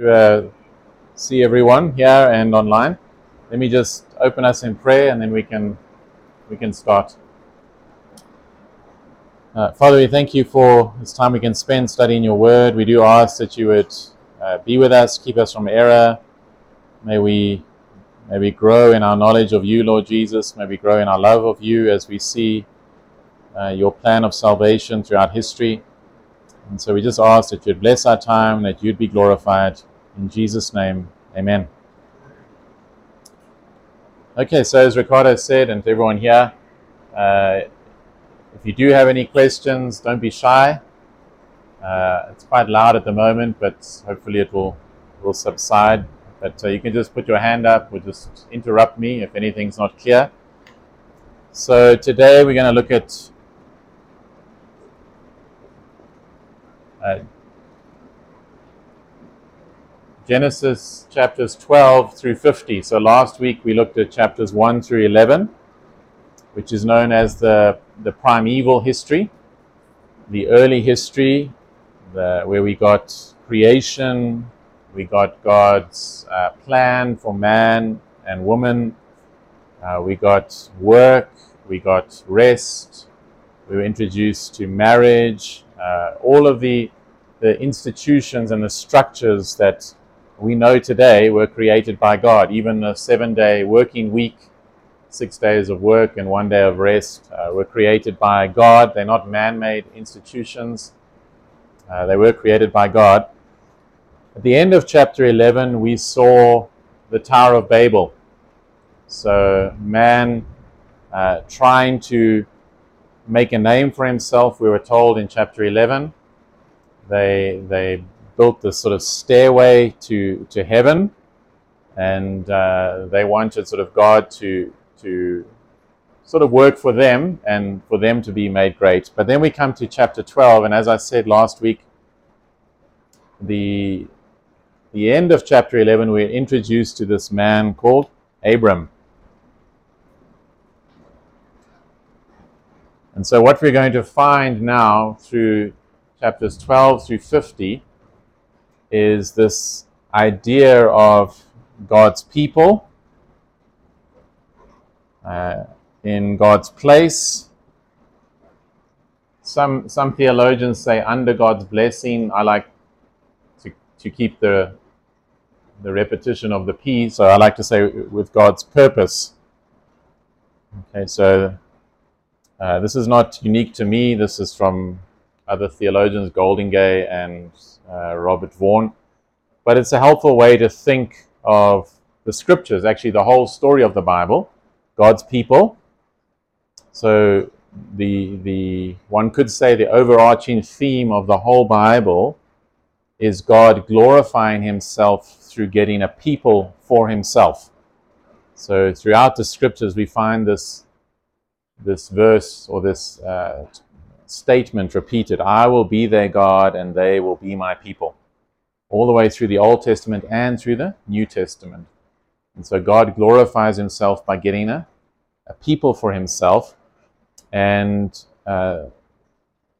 [0.00, 0.50] to uh,
[1.14, 2.96] see everyone here and online.
[3.50, 5.76] Let me just open us in prayer, and then we can
[6.48, 7.16] we can start.
[9.54, 12.74] Uh, Father, we thank you for this time we can spend studying your word.
[12.76, 13.94] We do ask that you would
[14.40, 16.18] uh, be with us, keep us from error.
[17.04, 17.62] May we
[18.30, 20.56] may we grow in our knowledge of you, Lord Jesus.
[20.56, 22.64] May we grow in our love of you as we see
[23.54, 25.82] uh, your plan of salvation throughout history.
[26.70, 29.82] And so we just ask that you'd bless our time, that you'd be glorified.
[30.16, 31.68] In Jesus' name, amen.
[34.36, 36.52] Okay, so as Ricardo said, and to everyone here,
[37.16, 37.60] uh,
[38.54, 40.80] if you do have any questions, don't be shy.
[41.82, 44.76] Uh, it's quite loud at the moment, but hopefully it will,
[45.22, 46.04] will subside.
[46.40, 49.78] But uh, you can just put your hand up or just interrupt me if anything's
[49.78, 50.30] not clear.
[51.52, 53.30] So today we're going to look at
[57.04, 57.20] uh,
[60.30, 62.82] Genesis chapters 12 through 50.
[62.82, 65.48] So last week we looked at chapters 1 through 11,
[66.52, 69.28] which is known as the, the primeval history,
[70.28, 71.50] the early history,
[72.14, 73.12] the, where we got
[73.48, 74.48] creation,
[74.94, 78.94] we got God's uh, plan for man and woman,
[79.82, 81.28] uh, we got work,
[81.68, 83.08] we got rest,
[83.68, 86.88] we were introduced to marriage, uh, all of the,
[87.40, 89.92] the institutions and the structures that
[90.40, 92.50] we know today were created by God.
[92.50, 94.36] Even a seven day working week,
[95.10, 98.92] six days of work and one day of rest, uh, were created by God.
[98.94, 100.92] They're not man made institutions,
[101.90, 103.26] uh, they were created by God.
[104.34, 106.68] At the end of chapter 11, we saw
[107.10, 108.14] the Tower of Babel.
[109.08, 110.46] So, man
[111.12, 112.46] uh, trying to
[113.26, 116.14] make a name for himself, we were told in chapter 11.
[117.08, 118.04] They, they
[118.40, 121.10] built this sort of stairway to, to heaven,
[121.98, 125.44] and uh, they wanted sort of God to, to
[126.24, 129.10] sort of work for them and for them to be made great.
[129.14, 131.80] But then we come to chapter 12, and as I said last week,
[133.42, 134.06] the,
[134.94, 138.08] the end of chapter 11, we're introduced to this man called
[138.42, 138.88] Abram.
[143.14, 145.74] And so, what we're going to find now through
[146.18, 147.82] chapters 12 through 50
[148.90, 151.42] is this idea of
[151.88, 152.88] God's people
[155.24, 155.64] uh,
[156.02, 157.48] in God's place.
[159.42, 162.30] Some, some theologians say under God's blessing.
[162.32, 162.66] I like
[163.62, 164.74] to, to keep the,
[165.82, 169.34] the repetition of the P, so I like to say with God's purpose.
[170.94, 171.56] Okay, so
[172.60, 174.14] uh, this is not unique to me.
[174.14, 175.00] This is from
[175.50, 177.50] other theologians, Goldingay and
[177.90, 178.92] uh, Robert Vaughan.
[179.64, 181.90] But it's a helpful way to think of
[182.24, 184.50] the scriptures, actually, the whole story of the Bible,
[184.96, 185.76] God's people.
[186.92, 187.50] So,
[187.96, 192.38] the, the one could say the overarching theme of the whole Bible
[193.18, 197.70] is God glorifying himself through getting a people for himself.
[198.54, 200.84] So, throughout the scriptures, we find this
[201.82, 203.66] this verse or this uh,
[204.30, 208.14] statement repeated I will be their God and they will be my people.
[208.88, 211.86] All the way through the Old Testament and through the New Testament.
[212.56, 214.86] And so God glorifies himself by getting a,
[215.46, 216.76] a people for himself.
[217.52, 218.86] And uh,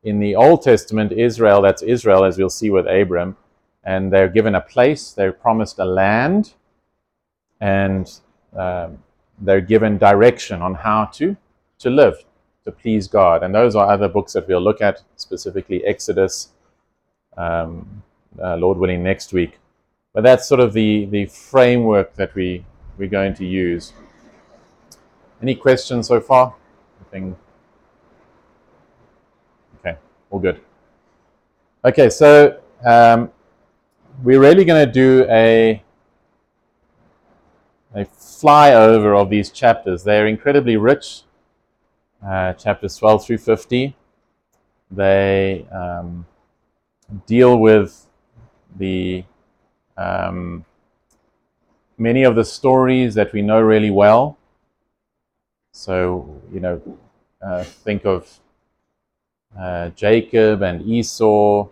[0.03, 3.37] in the Old Testament, Israel, that's Israel, as we'll see with Abram,
[3.85, 6.55] and they're given a place, they're promised a land,
[7.61, 8.11] and
[8.57, 8.89] uh,
[9.41, 11.37] they're given direction on how to
[11.79, 12.25] to live,
[12.65, 13.43] to please God.
[13.43, 16.51] And those are other books that we'll look at, specifically Exodus,
[17.37, 18.03] um,
[18.43, 19.59] uh, Lord willing, next week.
[20.13, 22.65] But that's sort of the, the framework that we,
[22.99, 23.93] we're going to use.
[25.41, 26.55] Any questions so far?
[27.01, 27.37] Anything?
[29.79, 29.97] Okay,
[30.31, 30.61] all good.
[31.85, 33.31] Okay, so um,
[34.23, 35.83] we're really going to do a
[37.95, 40.05] a flyover of these chapters.
[40.05, 41.23] They're incredibly rich
[42.27, 43.97] uh, chapters 12 through 50.
[44.91, 46.27] They um,
[47.27, 48.07] deal with
[48.77, 49.25] the
[49.97, 50.65] um,
[51.99, 54.39] many of the stories that we know really well.
[55.73, 56.81] So, you know,
[57.43, 58.41] uh, think of
[59.59, 61.69] uh, Jacob and Esau,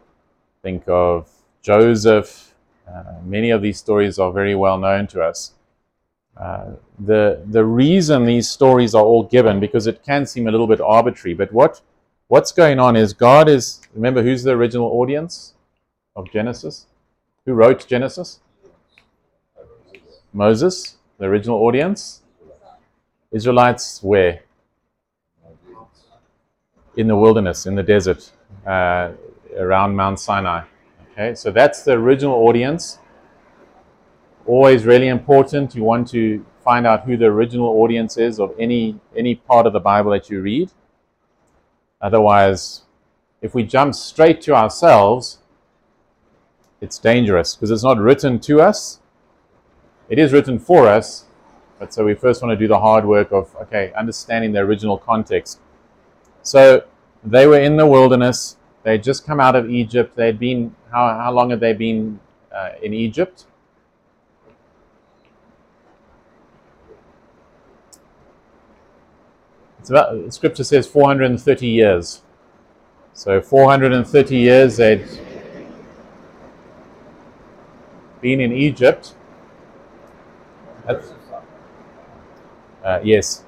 [0.63, 1.29] think of
[1.63, 2.55] Joseph.
[2.87, 5.53] Uh, many of these stories are very well known to us.
[6.39, 10.81] The the reason these stories are all given because it can seem a little bit
[10.81, 11.81] arbitrary, but what
[12.29, 15.55] what's going on is God is remember who's the original audience
[16.17, 16.87] of Genesis?
[17.47, 18.41] Who wrote Genesis?
[20.33, 22.23] Moses, the original audience.
[23.31, 24.41] Israelites, where?
[26.97, 28.33] In the wilderness, in the desert,
[28.67, 29.11] uh,
[29.57, 30.65] around Mount Sinai.
[31.13, 32.99] Okay, so that's the original audience.
[34.49, 35.75] Always really important.
[35.75, 39.75] You want to find out who the original audience is of any any part of
[39.75, 40.71] the Bible that you read.
[42.01, 42.85] Otherwise,
[43.43, 45.41] if we jump straight to ourselves,
[46.81, 49.01] it's dangerous because it's not written to us.
[50.09, 51.27] It is written for us,
[51.79, 54.97] but so we first want to do the hard work of okay, understanding the original
[54.97, 55.61] context.
[56.43, 56.85] So
[57.23, 58.57] they were in the wilderness.
[58.83, 60.17] They'd just come out of Egypt.
[60.17, 62.19] They'd been how how long had they been
[62.51, 63.45] uh, in Egypt?
[69.89, 72.21] It's about Scripture says 430 years.
[73.15, 75.09] So 430 years they'd
[78.21, 79.15] been in Egypt.
[82.85, 83.45] Uh, yes.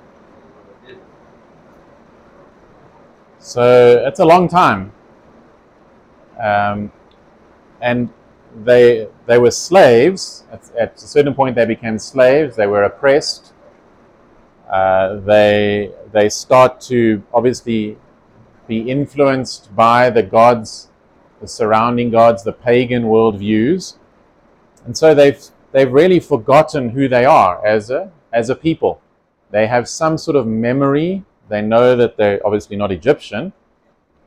[3.38, 4.92] So it's a long time.
[6.42, 6.90] Um,
[7.82, 8.08] and
[8.64, 10.44] they, they were slaves.
[10.50, 12.56] At, at, a certain point, they became slaves.
[12.56, 13.52] They were oppressed.
[14.70, 17.96] Uh, they, they start to obviously
[18.68, 20.88] be influenced by the gods,
[21.40, 23.96] the surrounding gods, the pagan worldviews.
[24.84, 29.02] And so they've, they've really forgotten who they are as a, as a people.
[29.50, 31.24] They have some sort of memory.
[31.48, 33.52] They know that they're obviously not Egyptian.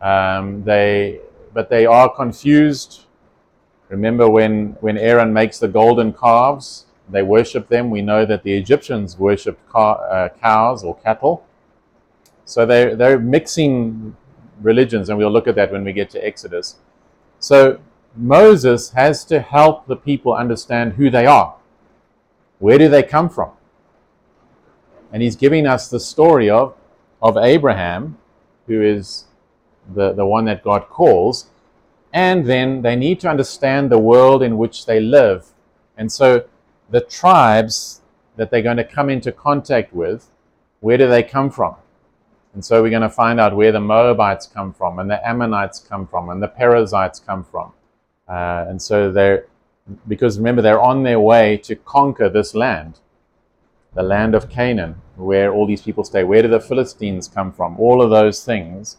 [0.01, 1.21] Um, they,
[1.53, 3.05] but they are confused.
[3.87, 7.89] Remember when, when Aaron makes the golden calves, they worship them.
[7.89, 11.45] We know that the Egyptians worshipped uh, cows or cattle.
[12.45, 14.15] So they, they're mixing
[14.61, 16.77] religions, and we'll look at that when we get to Exodus.
[17.39, 17.79] So
[18.15, 21.55] Moses has to help the people understand who they are.
[22.59, 23.51] Where do they come from?
[25.11, 26.75] And he's giving us the story of,
[27.21, 28.17] of Abraham,
[28.67, 29.25] who is
[29.93, 31.47] the, the one that God calls.
[32.13, 35.47] And then they need to understand the world in which they live.
[35.97, 36.45] And so
[36.93, 38.01] the tribes
[38.35, 40.29] that they're going to come into contact with,
[40.79, 41.75] where do they come from?
[42.53, 45.79] And so we're going to find out where the Moabites come from, and the Ammonites
[45.79, 47.73] come from, and the Perizzites come from.
[48.27, 49.47] Uh, and so they're,
[50.07, 52.99] because remember, they're on their way to conquer this land,
[53.95, 56.23] the land of Canaan, where all these people stay.
[56.23, 57.79] Where do the Philistines come from?
[57.79, 58.97] All of those things.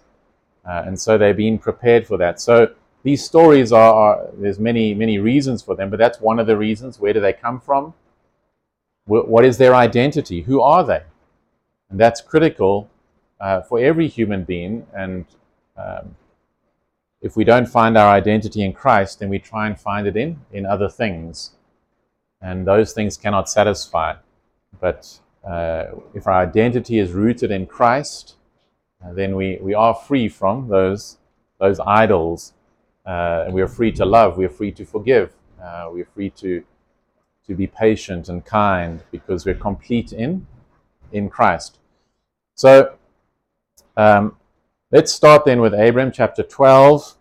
[0.68, 2.40] Uh, and so they're being prepared for that.
[2.40, 2.74] So
[3.04, 6.56] these stories are, are, there's many many reasons for them but that's one of the
[6.56, 6.98] reasons.
[6.98, 7.94] Where do they come from?
[9.06, 10.40] What is their identity?
[10.42, 11.02] Who are they?
[11.90, 12.90] And that's critical
[13.38, 14.86] uh, for every human being.
[14.96, 15.26] And
[15.76, 16.16] um,
[17.20, 20.40] if we don't find our identity in christ then we try and find it in
[20.52, 21.52] in other things.
[22.40, 24.16] And those things cannot satisfy.
[24.80, 25.84] But uh,
[26.14, 28.36] if our identity is rooted in christ
[29.04, 31.18] uh, then we, we are free from those
[31.60, 32.53] those idols
[33.06, 36.08] uh, and we are free to love, we are free to forgive, uh, we are
[36.14, 36.64] free to,
[37.46, 40.46] to be patient and kind because we're complete in,
[41.12, 41.78] in Christ.
[42.54, 42.94] So
[43.96, 44.36] um,
[44.90, 47.16] let's start then with Abram chapter 12,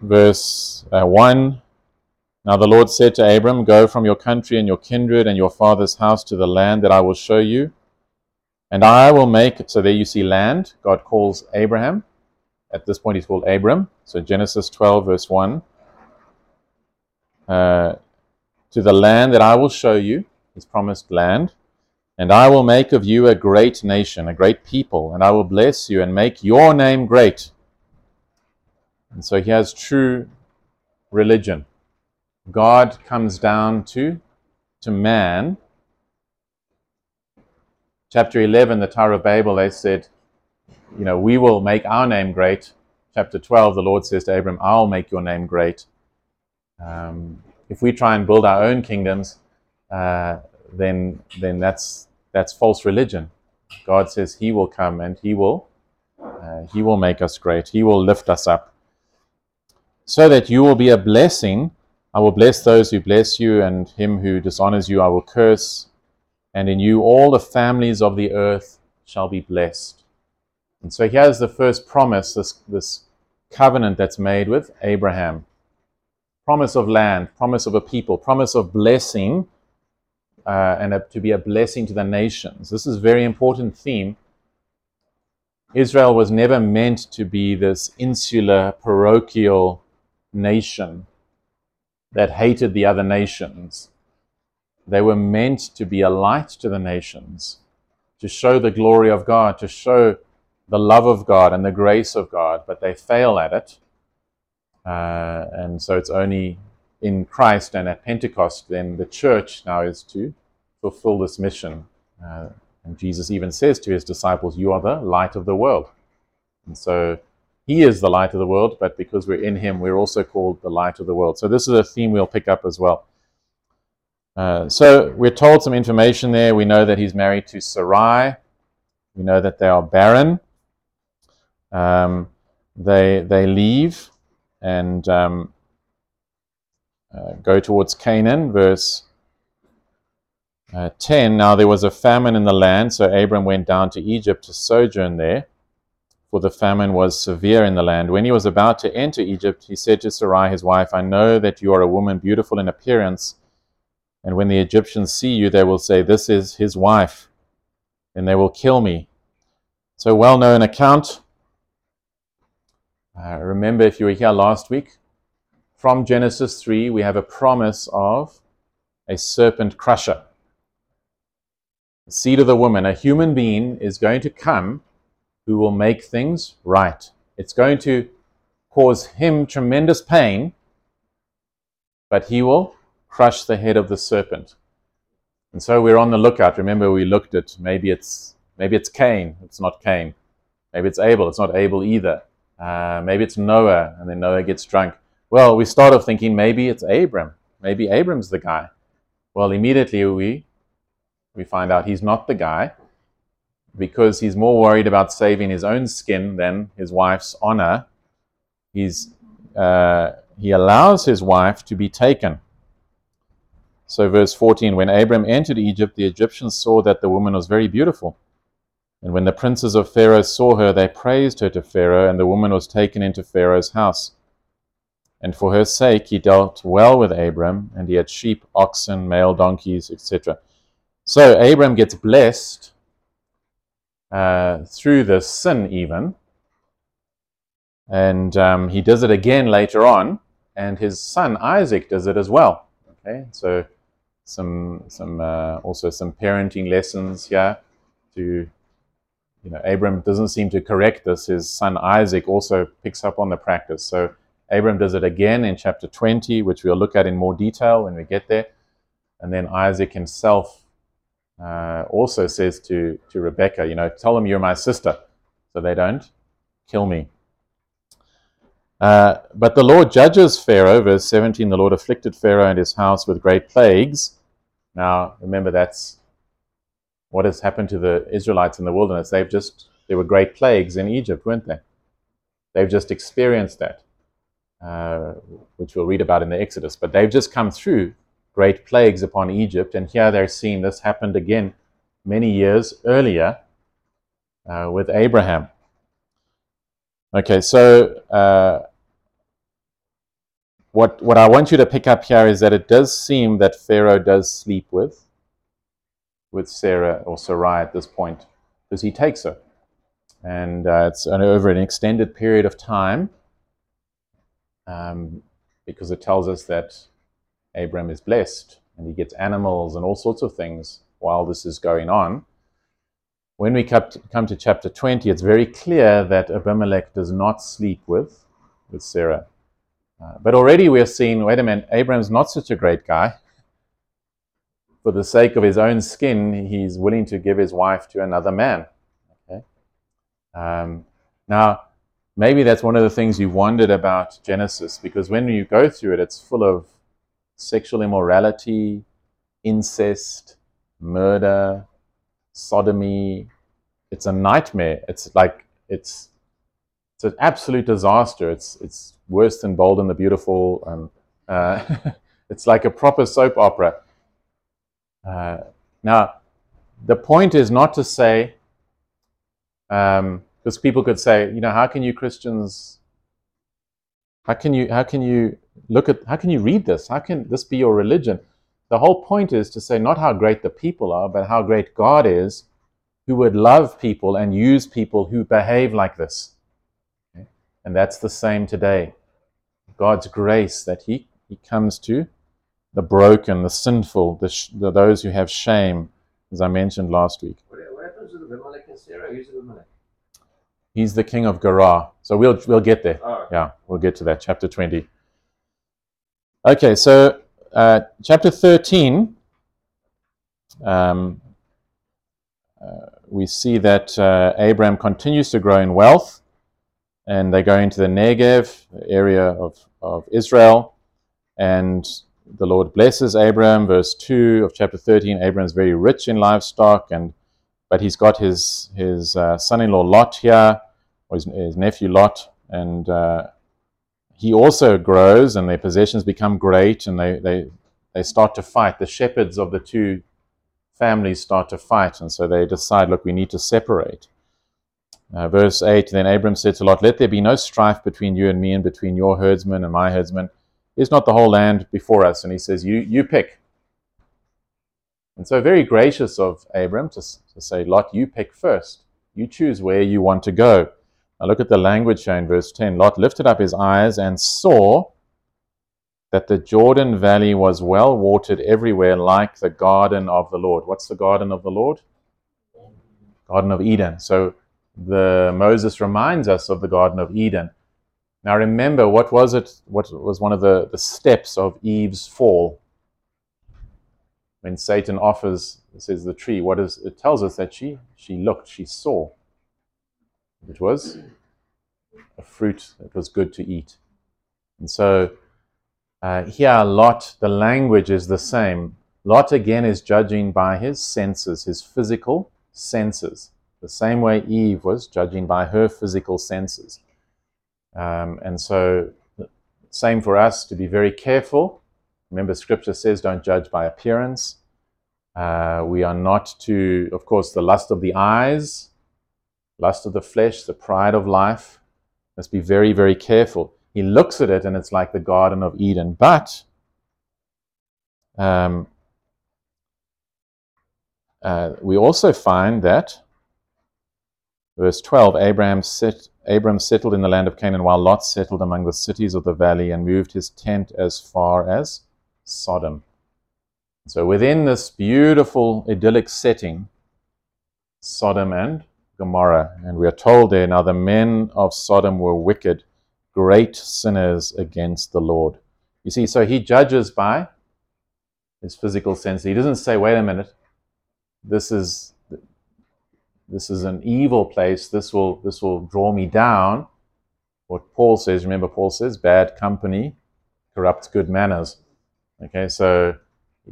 [0.00, 1.62] verse uh, 1.
[2.44, 5.50] Now the Lord said to Abram, Go from your country and your kindred and your
[5.50, 7.72] father's house to the land that I will show you.
[8.70, 10.74] And I will make, so there you see land.
[10.82, 12.04] God calls Abraham.
[12.72, 13.88] At this point, he's called Abram.
[14.04, 15.62] So Genesis 12, verse 1.
[17.48, 17.94] Uh,
[18.70, 21.54] to the land that I will show you, his promised land,
[22.18, 25.44] and I will make of you a great nation, a great people, and I will
[25.44, 27.52] bless you and make your name great.
[29.10, 30.28] And so he has true
[31.10, 31.64] religion.
[32.50, 34.20] God comes down to,
[34.82, 35.56] to man.
[38.10, 40.08] Chapter 11, the Tower of Babel, they said,
[40.96, 42.72] you know, we will make our name great.
[43.14, 45.86] Chapter 12, the Lord says to Abram, I'll make your name great.
[46.84, 49.38] Um, if we try and build our own kingdoms,
[49.90, 50.38] uh,
[50.72, 53.30] then then that's that's false religion.
[53.86, 55.68] God says He will come and He will
[56.22, 57.68] uh, He will make us great.
[57.68, 58.72] He will lift us up,
[60.04, 61.70] so that you will be a blessing.
[62.14, 65.86] I will bless those who bless you, and him who dishonors you I will curse.
[66.54, 70.02] And in you all the families of the earth shall be blessed.
[70.82, 73.04] And so here's the first promise, this, this
[73.52, 75.46] covenant that's made with Abraham
[76.44, 79.46] promise of land, promise of a people, promise of blessing,
[80.46, 82.70] uh, and a, to be a blessing to the nations.
[82.70, 84.16] This is a very important theme.
[85.74, 89.82] Israel was never meant to be this insular, parochial
[90.32, 91.06] nation.
[92.12, 93.90] that hated the other nations.
[94.86, 97.58] They were meant to be a light to the nations,
[98.20, 100.18] to show the glory of God, to show
[100.68, 103.78] the love of God and the grace of God, but they fail at it.
[104.84, 106.58] Uh, and so it's only
[107.00, 110.34] in Christ and at Pentecost, then the church now is to
[110.80, 111.86] fulfill this mission.
[112.24, 112.48] Uh,
[112.84, 115.88] and Jesus even says to his disciples, You are the light of the world.
[116.66, 117.18] And so
[117.66, 120.60] he is the light of the world, but because we're in him, we're also called
[120.62, 121.38] the light of the world.
[121.38, 123.04] So this is a theme we'll pick up as well.
[124.36, 126.54] Uh, so we're told some information there.
[126.54, 128.36] We know that he's married to Sarai.
[129.14, 130.40] We know that they are barren.
[131.72, 132.28] Um,
[132.76, 134.10] they they leave
[134.62, 135.52] and um,
[137.14, 138.52] uh, go towards Canaan.
[138.52, 139.04] Verse
[140.72, 144.00] uh, 10 Now there was a famine in the land, so Abram went down to
[144.00, 145.46] Egypt to sojourn there
[146.30, 148.10] for the famine was severe in the land.
[148.10, 151.38] When he was about to enter Egypt, he said to Sarai, his wife, I know
[151.38, 153.36] that you are a woman beautiful in appearance,
[154.22, 157.28] and when the Egyptians see you, they will say, This is his wife,
[158.14, 159.08] and they will kill me.
[159.96, 161.22] So, well known account.
[163.18, 164.98] Uh, remember, if you were here last week,
[165.74, 168.40] from Genesis 3, we have a promise of
[169.08, 170.22] a serpent crusher.
[172.06, 174.82] The seed of the woman, a human being, is going to come
[175.46, 177.10] who will make things right.
[177.36, 178.08] It's going to
[178.70, 180.52] cause him tremendous pain,
[182.10, 182.76] but he will
[183.08, 184.54] crush the head of the serpent.
[185.52, 186.56] And so we're on the lookout.
[186.56, 189.36] Remember, we looked at maybe it's maybe it's Cain.
[189.42, 190.14] It's not Cain.
[190.72, 191.28] Maybe it's Abel.
[191.28, 192.22] It's not Abel either.
[192.58, 194.94] Uh, maybe it's Noah, and then Noah gets drunk.
[195.30, 197.34] Well, we start off thinking maybe it's Abram.
[197.62, 198.68] Maybe Abram's the guy.
[199.34, 200.44] Well, immediately we
[201.34, 202.72] we find out he's not the guy
[203.78, 207.86] because he's more worried about saving his own skin than his wife's honor,
[208.72, 209.10] he's,
[209.56, 212.40] uh, he allows his wife to be taken.
[213.86, 217.68] So, verse 14 When Abram entered Egypt, the Egyptians saw that the woman was very
[217.68, 218.16] beautiful.
[219.02, 222.26] And when the princes of Pharaoh saw her, they praised her to Pharaoh, and the
[222.26, 224.12] woman was taken into Pharaoh's house.
[225.20, 229.34] And for her sake he dealt well with Abram, and he had sheep, oxen, male
[229.34, 230.38] donkeys, etc.
[231.04, 232.72] So Abram gets blessed
[234.10, 236.14] uh, through the sin, even.
[237.88, 240.18] And um, he does it again later on,
[240.54, 242.66] and his son Isaac does it as well.
[243.06, 243.64] Okay, so
[244.24, 247.56] some some uh, also some parenting lessons here.
[248.14, 248.50] To
[249.48, 251.24] you know, Abram doesn't seem to correct this.
[251.24, 253.82] His son Isaac also picks up on the practice.
[253.82, 254.14] So
[254.50, 257.94] Abram does it again in chapter 20, which we'll look at in more detail when
[257.94, 258.48] we get there.
[259.22, 260.64] And then Isaac himself
[261.42, 264.98] uh, also says to, to Rebecca, you know, tell them you're my sister
[265.54, 266.10] so they don't
[266.70, 267.08] kill me.
[268.82, 273.06] Uh, but the Lord judges Pharaoh, verse 17, the Lord afflicted Pharaoh and his house
[273.06, 274.18] with great plagues.
[274.74, 275.97] Now, remember, that's
[277.10, 279.10] what has happened to the Israelites in the wilderness.
[279.10, 281.58] They've just, there were great plagues in Egypt, weren't they?
[282.54, 283.82] They've just experienced that,
[284.64, 285.14] uh,
[285.56, 286.76] which we'll read about in the Exodus.
[286.76, 287.94] But they've just come through
[288.34, 289.74] great plagues upon Egypt.
[289.74, 291.54] And here they're seeing this happened again
[292.04, 293.38] many years earlier
[294.48, 295.48] uh, with Abraham.
[297.14, 298.66] Okay, so uh,
[300.72, 303.56] what, what I want you to pick up here is that it does seem that
[303.56, 305.07] Pharaoh does sleep with,
[306.32, 308.26] with Sarah or Sarai at this point,
[308.68, 309.38] because he takes her.
[310.22, 313.10] And uh, it's over an extended period of time,
[314.66, 315.22] um,
[315.66, 316.74] because it tells us that
[317.54, 321.58] Abram is blessed and he gets animals and all sorts of things while this is
[321.58, 322.24] going on.
[323.36, 328.24] When we come to, chapter 20, it's very clear that Abimelech does not sleep with,
[328.70, 329.26] with Sarah.
[330.02, 333.14] Uh, but already we're seeing, wait a minute, Abram's not such a great guy.
[334.88, 338.32] For the sake of his own skin, he's willing to give his wife to another
[338.32, 338.64] man.
[339.28, 339.44] Okay?
[340.32, 340.86] Um,
[341.28, 341.64] now,
[342.16, 345.92] maybe that's one of the things you wondered about Genesis, because when you go through
[345.92, 346.64] it, it's full of
[347.36, 348.82] sexual immorality,
[349.44, 350.36] incest,
[350.80, 351.66] murder,
[352.32, 353.28] sodomy.
[353.90, 354.80] It's a nightmare.
[354.88, 356.08] It's like it's
[356.94, 358.30] it's an absolute disaster.
[358.30, 360.64] It's it's worse than Bold and the Beautiful.
[360.66, 360.90] and
[361.28, 361.92] uh,
[362.30, 363.82] it's like a proper soap opera.
[365.06, 365.38] Uh,
[365.82, 366.14] now,
[366.86, 368.34] the point is not to say,
[369.68, 372.78] because um, people could say, you know, how can you Christians,
[374.24, 375.36] how can you, how can you
[375.68, 376.88] look at how can you read this?
[376.88, 378.20] How can this be your religion?
[378.70, 381.74] The whole point is to say not how great the people are, but how great
[381.74, 382.44] God is
[383.06, 386.34] who would love people and use people who behave like this.
[387.16, 387.26] Okay?
[387.64, 388.94] And that's the same today.
[389.78, 392.06] God's grace that He he comes to
[392.78, 395.88] the broken, the sinful, the, sh- the those who have shame,
[396.30, 397.38] as I mentioned last week.
[397.48, 399.12] What, happens with Abimelech and Sarah?
[399.12, 399.66] Who's Abimelech?
[400.74, 401.90] He's the king of Gerar.
[402.02, 403.00] So we'll we'll get there.
[403.02, 404.20] Oh, Yeah, we'll get to that.
[404.20, 404.86] Chapter 20.
[406.46, 407.20] Okay, so
[407.52, 409.16] uh, chapter 13,
[410.64, 411.20] um,
[412.64, 412.66] uh,
[413.08, 416.20] we see that uh, Abraham continues to grow in wealth,
[417.08, 420.76] and they go into the Negev, the area of, of Israel,
[421.36, 421.84] and
[422.36, 423.66] the Lord blesses Abraham.
[423.66, 427.14] Verse 2 of chapter 13 Abraham is very rich in livestock, and
[427.68, 430.60] but he's got his, his uh, son in law Lot here,
[431.08, 433.28] or his, his nephew Lot, and uh,
[434.14, 437.46] he also grows and their possessions become great and they, they,
[437.94, 438.78] they start to fight.
[438.78, 440.02] The shepherds of the two
[440.78, 444.08] families start to fight, and so they decide, look, we need to separate.
[445.14, 448.28] Uh, verse 8 Then Abram said to Lot, Let there be no strife between you
[448.28, 450.30] and me, and between your herdsmen and my herdsmen.
[450.78, 452.22] Is not the whole land before us?
[452.22, 453.40] And he says, You, you pick.
[455.16, 457.02] And so, very gracious of Abram to,
[457.34, 458.82] to say, Lot, you pick first.
[459.12, 460.70] You choose where you want to go.
[461.20, 462.78] Now look at the language here in verse 10.
[462.78, 464.92] Lot lifted up his eyes and saw
[466.12, 470.64] that the Jordan Valley was well watered everywhere, like the garden of the Lord.
[470.64, 471.80] What's the garden of the Lord?
[473.26, 473.98] Garden of Eden.
[473.98, 474.34] So
[474.76, 477.50] the Moses reminds us of the Garden of Eden.
[478.28, 479.50] Now remember, what was it?
[479.64, 482.60] What was one of the, the steps of Eve's fall?
[484.42, 488.46] When Satan offers, says the tree, what is it tells us that she she looked,
[488.46, 489.08] she saw.
[490.46, 490.98] It was
[492.18, 493.78] a fruit that was good to eat.
[494.60, 495.12] And so
[496.02, 498.76] uh, here, Lot, the language is the same.
[499.04, 503.30] Lot again is judging by his senses, his physical senses,
[503.62, 506.80] the same way Eve was judging by her physical senses.
[507.78, 508.90] Um, and so,
[509.70, 511.62] same for us to be very careful.
[512.10, 514.38] Remember, Scripture says, "Don't judge by appearance."
[515.14, 518.70] Uh, we are not to, of course, the lust of the eyes,
[519.58, 521.58] lust of the flesh, the pride of life.
[522.16, 523.54] Must be very, very careful.
[523.74, 525.94] He looks at it and it's like the Garden of Eden.
[525.94, 526.42] But
[528.16, 528.66] um,
[531.22, 533.02] uh, we also find that,
[534.56, 538.64] verse 12, Abraham, set, Abram settled in the land of Canaan while Lot settled among
[538.64, 541.80] the cities of the valley and moved his tent as far as
[542.24, 542.82] Sodom.
[543.86, 546.68] So within this beautiful idyllic setting,
[547.80, 548.64] Sodom and
[548.98, 549.56] Gomorrah.
[549.64, 552.64] And we are told there now the men of Sodom were wicked,
[553.14, 555.38] great sinners against the Lord.
[555.84, 557.28] You see, so he judges by
[558.42, 559.22] his physical sense.
[559.22, 560.34] He doesn't say, wait a minute,
[561.24, 561.94] this is
[563.28, 566.66] this is an evil place, this will this will draw me down.
[567.46, 569.96] What Paul says, remember Paul says, bad company
[570.54, 571.58] corrupts good manners.
[572.22, 572.96] Okay, so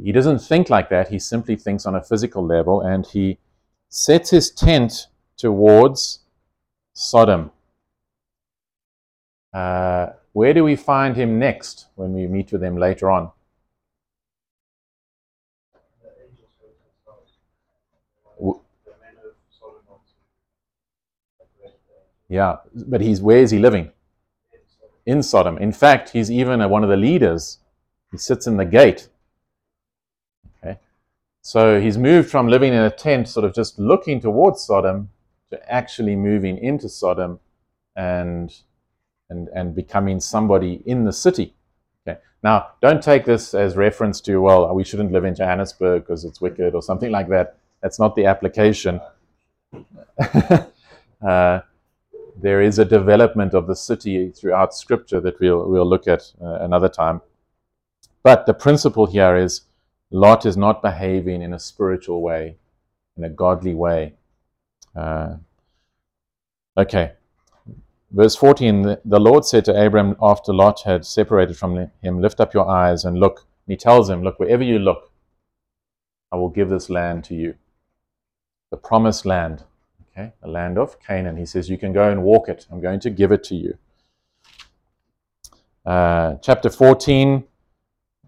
[0.03, 1.09] he doesn't think like that.
[1.09, 3.39] He simply thinks on a physical level and he
[3.89, 6.21] sets his tent towards
[6.93, 7.51] Sodom.
[9.53, 13.31] Uh, where do we find him next when we meet with him later on?
[22.29, 23.91] Yeah, but he's where is he living?
[25.05, 25.57] In Sodom.
[25.59, 27.59] In fact, he's even one of the leaders.
[28.11, 29.09] He sits in the gate.
[30.65, 30.79] Okay,
[31.43, 35.11] so he's moved from living in a tent, sort of just looking towards Sodom,
[35.51, 37.39] to actually moving into Sodom
[37.95, 38.55] and
[39.31, 41.55] and and becoming somebody in the city.
[42.07, 42.19] Okay.
[42.43, 46.41] Now, don't take this as reference to well, we shouldn't live in Johannesburg because it's
[46.41, 47.59] wicked or something like that.
[47.83, 49.01] That's not the application.
[51.27, 51.61] uh,
[52.41, 56.59] there is a development of the city throughout Scripture that we'll we'll look at uh,
[56.61, 57.21] another time.
[58.23, 59.63] But the principle here is
[60.11, 62.57] Lot is not behaving in a spiritual way,
[63.17, 64.15] in a godly way.
[64.95, 65.37] Uh,
[66.77, 67.13] okay.
[68.11, 72.41] Verse 14 the, the Lord said to Abram after Lot had separated from him, Lift
[72.41, 73.47] up your eyes and look.
[73.67, 75.11] And he tells him, Look, wherever you look,
[76.33, 77.55] I will give this land to you.
[78.71, 79.65] The promised land,
[80.17, 81.37] okay, the land of Canaan.
[81.37, 82.67] He says, You can go and walk it.
[82.71, 83.79] I'm going to give it to you.
[85.85, 87.45] Uh, chapter 14,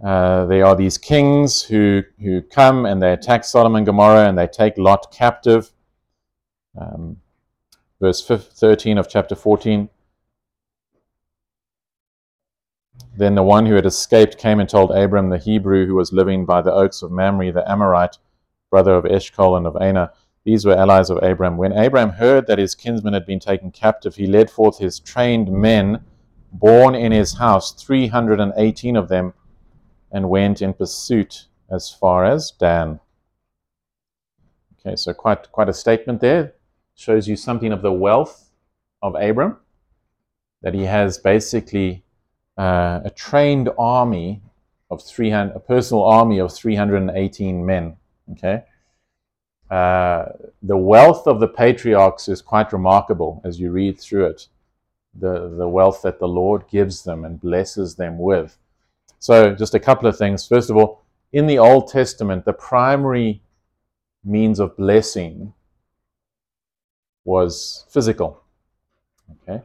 [0.04, 4.38] uh, there are these kings who, who come and they attack Sodom and Gomorrah and
[4.38, 5.72] they take Lot captive.
[6.80, 7.16] Um,
[8.00, 9.88] verse 13 of chapter 14.
[13.16, 16.44] Then the one who had escaped came and told Abram the Hebrew, who was living
[16.44, 18.18] by the oaks of Mamre, the Amorite,
[18.70, 20.12] brother of Eshcol and of Aner.
[20.48, 21.58] These were allies of Abram.
[21.58, 25.52] When Abram heard that his kinsman had been taken captive, he led forth his trained
[25.52, 26.02] men,
[26.50, 29.34] born in his house, 318 of them,
[30.10, 32.98] and went in pursuit as far as Dan.
[34.72, 36.54] Okay, so quite quite a statement there.
[36.94, 38.48] Shows you something of the wealth
[39.02, 39.58] of Abram,
[40.62, 42.04] that he has basically
[42.56, 44.40] uh, a trained army
[44.90, 47.98] of 300, a personal army of 318 men.
[48.32, 48.64] Okay,
[49.70, 50.26] uh,
[50.62, 54.48] the wealth of the patriarchs is quite remarkable as you read through it.
[55.14, 58.56] The the wealth that the Lord gives them and blesses them with.
[59.18, 60.46] So, just a couple of things.
[60.46, 61.02] First of all,
[61.32, 63.42] in the Old Testament, the primary
[64.24, 65.52] means of blessing
[67.24, 68.42] was physical.
[69.42, 69.62] Okay.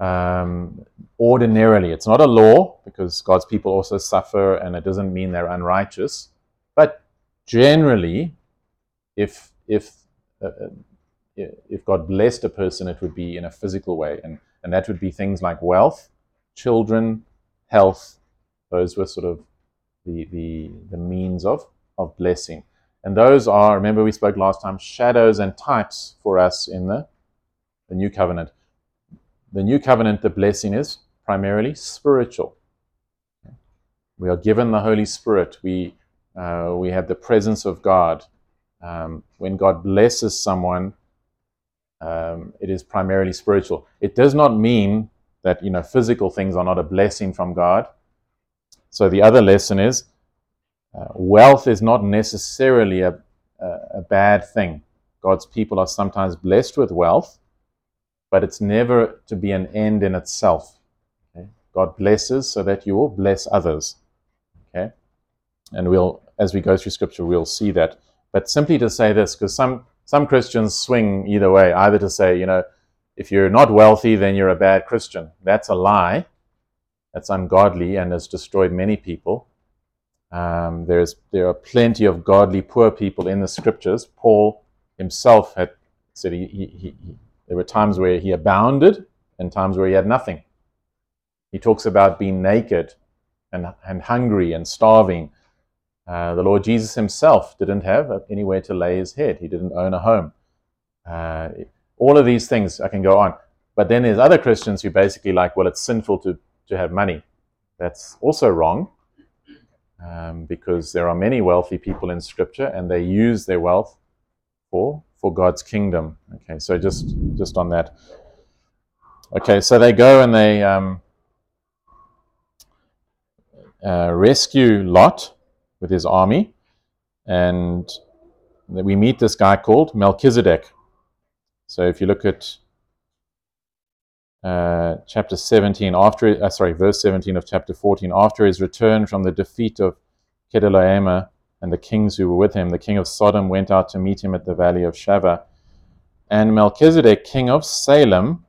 [0.00, 0.84] Um,
[1.18, 5.46] ordinarily, it's not a law because God's people also suffer, and it doesn't mean they're
[5.46, 6.28] unrighteous.
[7.46, 8.34] Generally,
[9.16, 9.92] if if
[10.42, 10.68] uh, uh
[11.68, 14.88] if God blessed a person, it would be in a physical way, and and that
[14.88, 16.08] would be things like wealth,
[16.54, 17.24] children,
[17.66, 18.18] health.
[18.70, 19.40] Those were sort of
[20.06, 21.66] the the, the means of
[21.98, 22.64] of blessing.
[23.04, 27.06] And those are, remember we spoke last time, shadows and types for us in the,
[27.90, 28.50] the new covenant.
[29.52, 32.56] The new covenant, the blessing is primarily spiritual.
[34.16, 35.58] We are given the Holy Spirit.
[35.62, 35.94] We,
[36.36, 38.24] uh, we have the presence of God.
[38.82, 40.94] Um, when God blesses someone,
[42.00, 43.86] um, it is primarily spiritual.
[44.00, 45.10] It does not mean
[45.42, 47.86] that you know physical things are not a blessing from God.
[48.90, 50.04] So the other lesson is
[50.94, 53.18] uh, wealth is not necessarily a,
[53.58, 54.82] a, a bad thing.
[55.20, 57.38] God's people are sometimes blessed with wealth,
[58.30, 60.78] but it's never to be an end in itself.
[61.34, 61.48] Okay?
[61.72, 63.96] God blesses so that you will bless others.
[64.68, 64.92] Okay?
[65.72, 67.98] And we'll, as we go through scripture, we'll see that.
[68.32, 72.38] But simply to say this, because some, some Christians swing either way, either to say,
[72.38, 72.64] you know,
[73.16, 75.30] if you're not wealthy, then you're a bad Christian.
[75.42, 76.26] That's a lie.
[77.12, 79.46] That's ungodly and has destroyed many people.
[80.32, 84.04] Um, there's, there are plenty of godly poor people in the scriptures.
[84.16, 84.64] Paul
[84.98, 85.70] himself had
[86.12, 86.94] said he, he, he,
[87.46, 89.06] there were times where he abounded
[89.38, 90.42] and times where he had nothing.
[91.52, 92.94] He talks about being naked
[93.52, 95.30] and, and hungry and starving.
[96.06, 99.94] Uh, the Lord Jesus himself didn't have anywhere to lay his head, he didn't own
[99.94, 100.32] a home.
[101.08, 101.48] Uh,
[101.96, 103.34] all of these things, I can go on.
[103.76, 106.38] But then there's other Christians who basically like, well, it's sinful to,
[106.68, 107.22] to have money.
[107.78, 108.88] That's also wrong
[110.04, 113.96] um, because there are many wealthy people in Scripture, and they use their wealth
[114.70, 116.18] for for God's kingdom.
[116.34, 117.96] Okay, so just just on that.
[119.36, 121.00] Okay, so they go and they um,
[123.84, 125.33] uh, rescue Lot
[125.84, 126.50] with his army,
[127.26, 127.86] and
[128.68, 130.72] we meet this guy called Melchizedek.
[131.66, 132.56] So if you look at
[134.42, 139.24] uh, chapter 17, after uh, sorry, verse 17 of chapter 14, after his return from
[139.24, 139.98] the defeat of
[140.50, 141.28] Chedorlaomer
[141.60, 144.24] and the kings who were with him, the king of Sodom went out to meet
[144.24, 145.42] him at the valley of Shaveh.
[146.30, 148.46] And Melchizedek, king of Salem,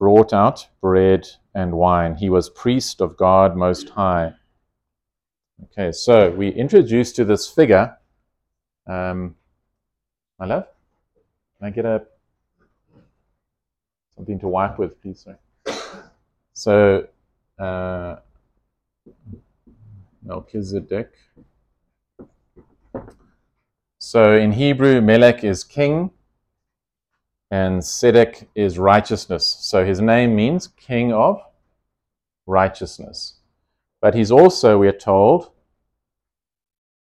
[0.00, 2.16] brought out bread and wine.
[2.16, 4.32] He was priest of God Most High.
[5.64, 7.96] Okay, so we introduced to this figure.
[8.86, 9.36] Um,
[10.38, 10.66] my love,
[11.58, 12.06] can I get a
[14.20, 15.24] something to wipe with, please.
[15.24, 15.36] Sorry.
[16.52, 17.08] So,
[17.58, 18.16] uh,
[20.22, 21.12] Melchizedek.
[23.98, 26.10] So in Hebrew, Melech is king,
[27.50, 29.56] and Sedek is righteousness.
[29.60, 31.40] So his name means king of
[32.46, 33.39] righteousness.
[34.00, 35.50] But he's also, we are told,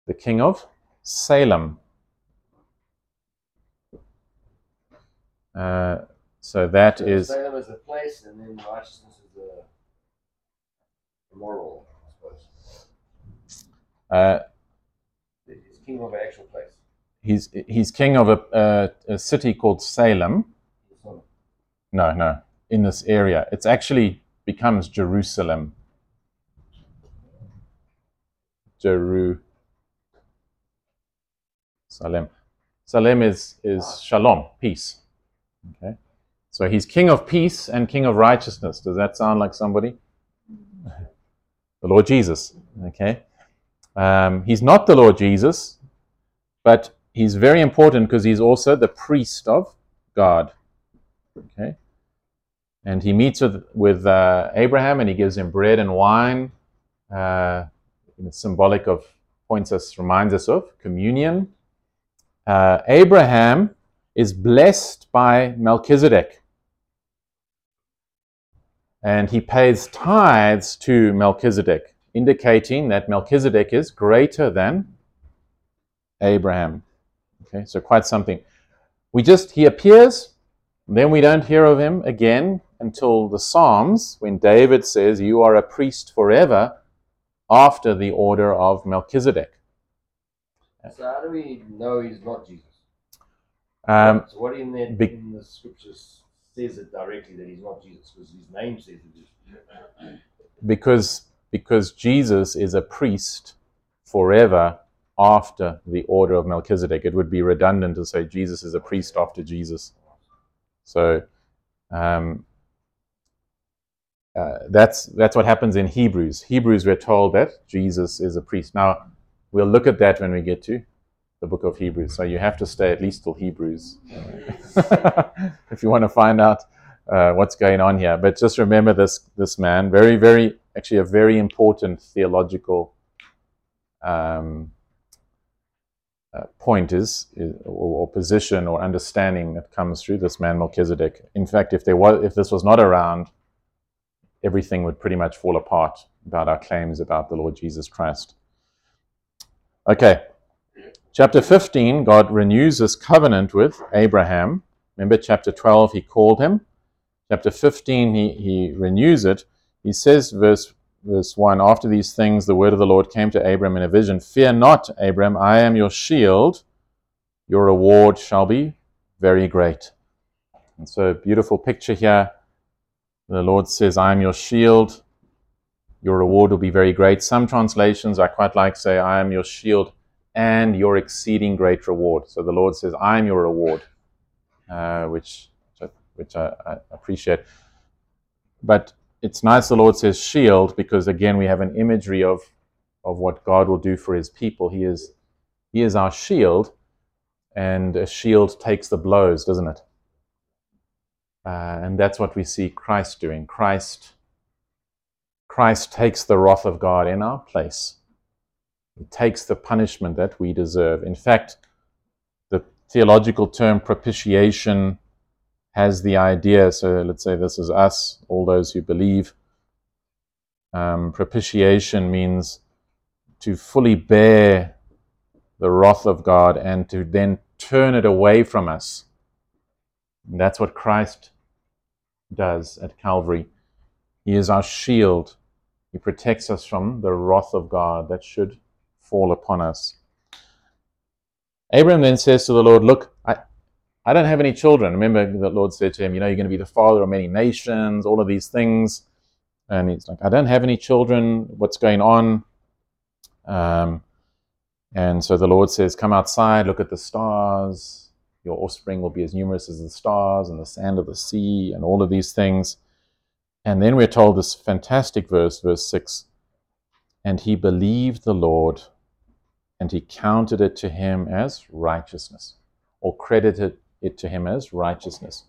[0.07, 0.65] the king of
[1.03, 1.79] Salem.
[5.53, 5.99] Uh,
[6.39, 7.27] so that so is.
[7.27, 9.63] Salem is the place, and then righteousness is the,
[11.37, 12.85] moral, I suppose.
[14.09, 14.39] Uh,
[15.47, 16.71] he's king of an actual place.
[17.21, 20.45] He's he's king of a, uh, a city called Salem.
[21.91, 23.47] No, no, in this area.
[23.51, 25.73] It's actually becomes Jerusalem.
[28.79, 29.39] Jerusalem.
[32.85, 34.97] Salem is, is shalom, peace.
[35.71, 35.95] Okay.
[36.51, 38.79] So he's king of peace and king of righteousness.
[38.79, 39.95] Does that sound like somebody?
[41.81, 42.53] the Lord Jesus.
[42.85, 43.23] Okay.
[43.95, 45.77] Um, he's not the Lord Jesus,
[46.63, 49.73] but he's very important because he's also the priest of
[50.15, 50.51] God.
[51.37, 51.75] Okay.
[52.85, 56.51] And he meets with, with uh, Abraham and he gives him bread and wine.
[57.13, 57.65] Uh,
[58.23, 59.05] it's symbolic of,
[59.47, 61.53] points us, reminds us of communion.
[62.47, 63.75] Uh, Abraham
[64.15, 66.41] is blessed by Melchizedek
[69.03, 74.87] and he pays tithes to Melchizedek indicating that Melchizedek is greater than
[76.21, 76.81] Abraham.
[77.45, 78.39] Okay, so quite something.
[79.11, 80.33] We just, he appears,
[80.87, 85.55] then we don't hear of him again until the Psalms, when David says, You are
[85.55, 86.77] a priest forever
[87.49, 89.53] after the order of Melchizedek.
[90.95, 92.65] So how do we know he's not Jesus?
[93.87, 96.21] Um, so what in, that, be- in the scriptures
[96.55, 98.13] says it directly that he's not Jesus?
[98.15, 100.19] Because his name says it is.
[100.65, 103.53] because, because Jesus is a priest
[104.05, 104.79] forever
[105.17, 107.03] after the order of Melchizedek.
[107.05, 109.93] It would be redundant to say Jesus is a priest after Jesus.
[110.83, 111.23] So
[111.91, 112.45] um,
[114.35, 116.43] uh, that's that's what happens in Hebrews.
[116.43, 118.75] Hebrews, we're told that Jesus is a priest.
[118.75, 119.05] Now
[119.51, 120.81] we'll look at that when we get to
[121.41, 122.15] the book of Hebrews.
[122.15, 123.97] So you have to stay at least till Hebrews
[125.71, 126.63] if you want to find out
[127.11, 128.17] uh, what's going on here.
[128.17, 132.93] But just remember this this man, very very actually a very important theological
[134.03, 134.71] um,
[136.33, 141.21] uh, point is, is or, or, position or understanding that comes through this man Melchizedek.
[141.33, 143.27] In fact, if there was if this was not around,
[144.45, 148.35] everything would pretty much fall apart about our claims about the Lord Jesus Christ.
[149.89, 150.23] Okay,
[151.13, 154.63] chapter 15, God renews his covenant with Abraham.
[154.97, 156.61] Remember, chapter 12, he called him.
[157.29, 159.45] Chapter 15, he, he renews it.
[159.83, 160.73] He says, verse
[161.05, 163.87] verse 1 After these things, the word of the Lord came to Abram in a
[163.87, 166.63] vision Fear not, Abram, I am your shield.
[167.47, 168.73] Your reward shall be
[169.19, 169.91] very great.
[170.77, 172.31] And so, beautiful picture here.
[173.29, 175.03] The Lord says, I am your shield.
[176.01, 177.23] Your reward will be very great.
[177.23, 179.91] Some translations I quite like say, I am your shield
[180.35, 182.29] and your exceeding great reward.
[182.29, 183.81] So the Lord says, I am your reward,
[184.69, 185.49] uh, which,
[186.15, 187.41] which I, I appreciate.
[188.61, 192.41] But it's nice the Lord says shield because again we have an imagery of
[193.03, 194.69] of what God will do for his people.
[194.69, 195.13] He is
[195.71, 196.71] he is our shield,
[197.55, 199.81] and a shield takes the blows, doesn't it?
[201.45, 203.45] Uh, and that's what we see Christ doing.
[203.45, 204.13] Christ
[205.55, 207.95] Christ takes the wrath of God in our place.
[208.97, 211.03] He takes the punishment that we deserve.
[211.03, 211.55] In fact,
[212.49, 214.97] the theological term propitiation
[215.71, 219.33] has the idea, so let's say this is us, all those who believe.
[220.73, 222.59] Um, propitiation means
[223.39, 224.75] to fully bear
[225.59, 229.05] the wrath of God and to then turn it away from us.
[230.29, 231.29] And that's what Christ
[232.35, 233.47] does at Calvary.
[234.25, 235.35] He is our shield.
[235.91, 238.59] He protects us from the wrath of God that should
[238.99, 239.95] fall upon us.
[241.73, 243.37] Abraham then says to the Lord, Look, I,
[244.05, 244.93] I don't have any children.
[244.93, 247.09] Remember, the Lord said to him, You know, you're going to be the father of
[247.09, 249.03] many nations, all of these things.
[249.69, 251.45] And he's like, I don't have any children.
[251.49, 252.43] What's going on?
[253.45, 254.03] Um,
[254.93, 258.04] and so the Lord says, Come outside, look at the stars.
[258.45, 261.73] Your offspring will be as numerous as the stars and the sand of the sea,
[261.73, 262.77] and all of these things.
[263.65, 266.25] And then we're told this fantastic verse, verse 6
[267.25, 268.83] And he believed the Lord,
[269.79, 272.53] and he counted it to him as righteousness,
[273.01, 275.45] or credited it to him as righteousness.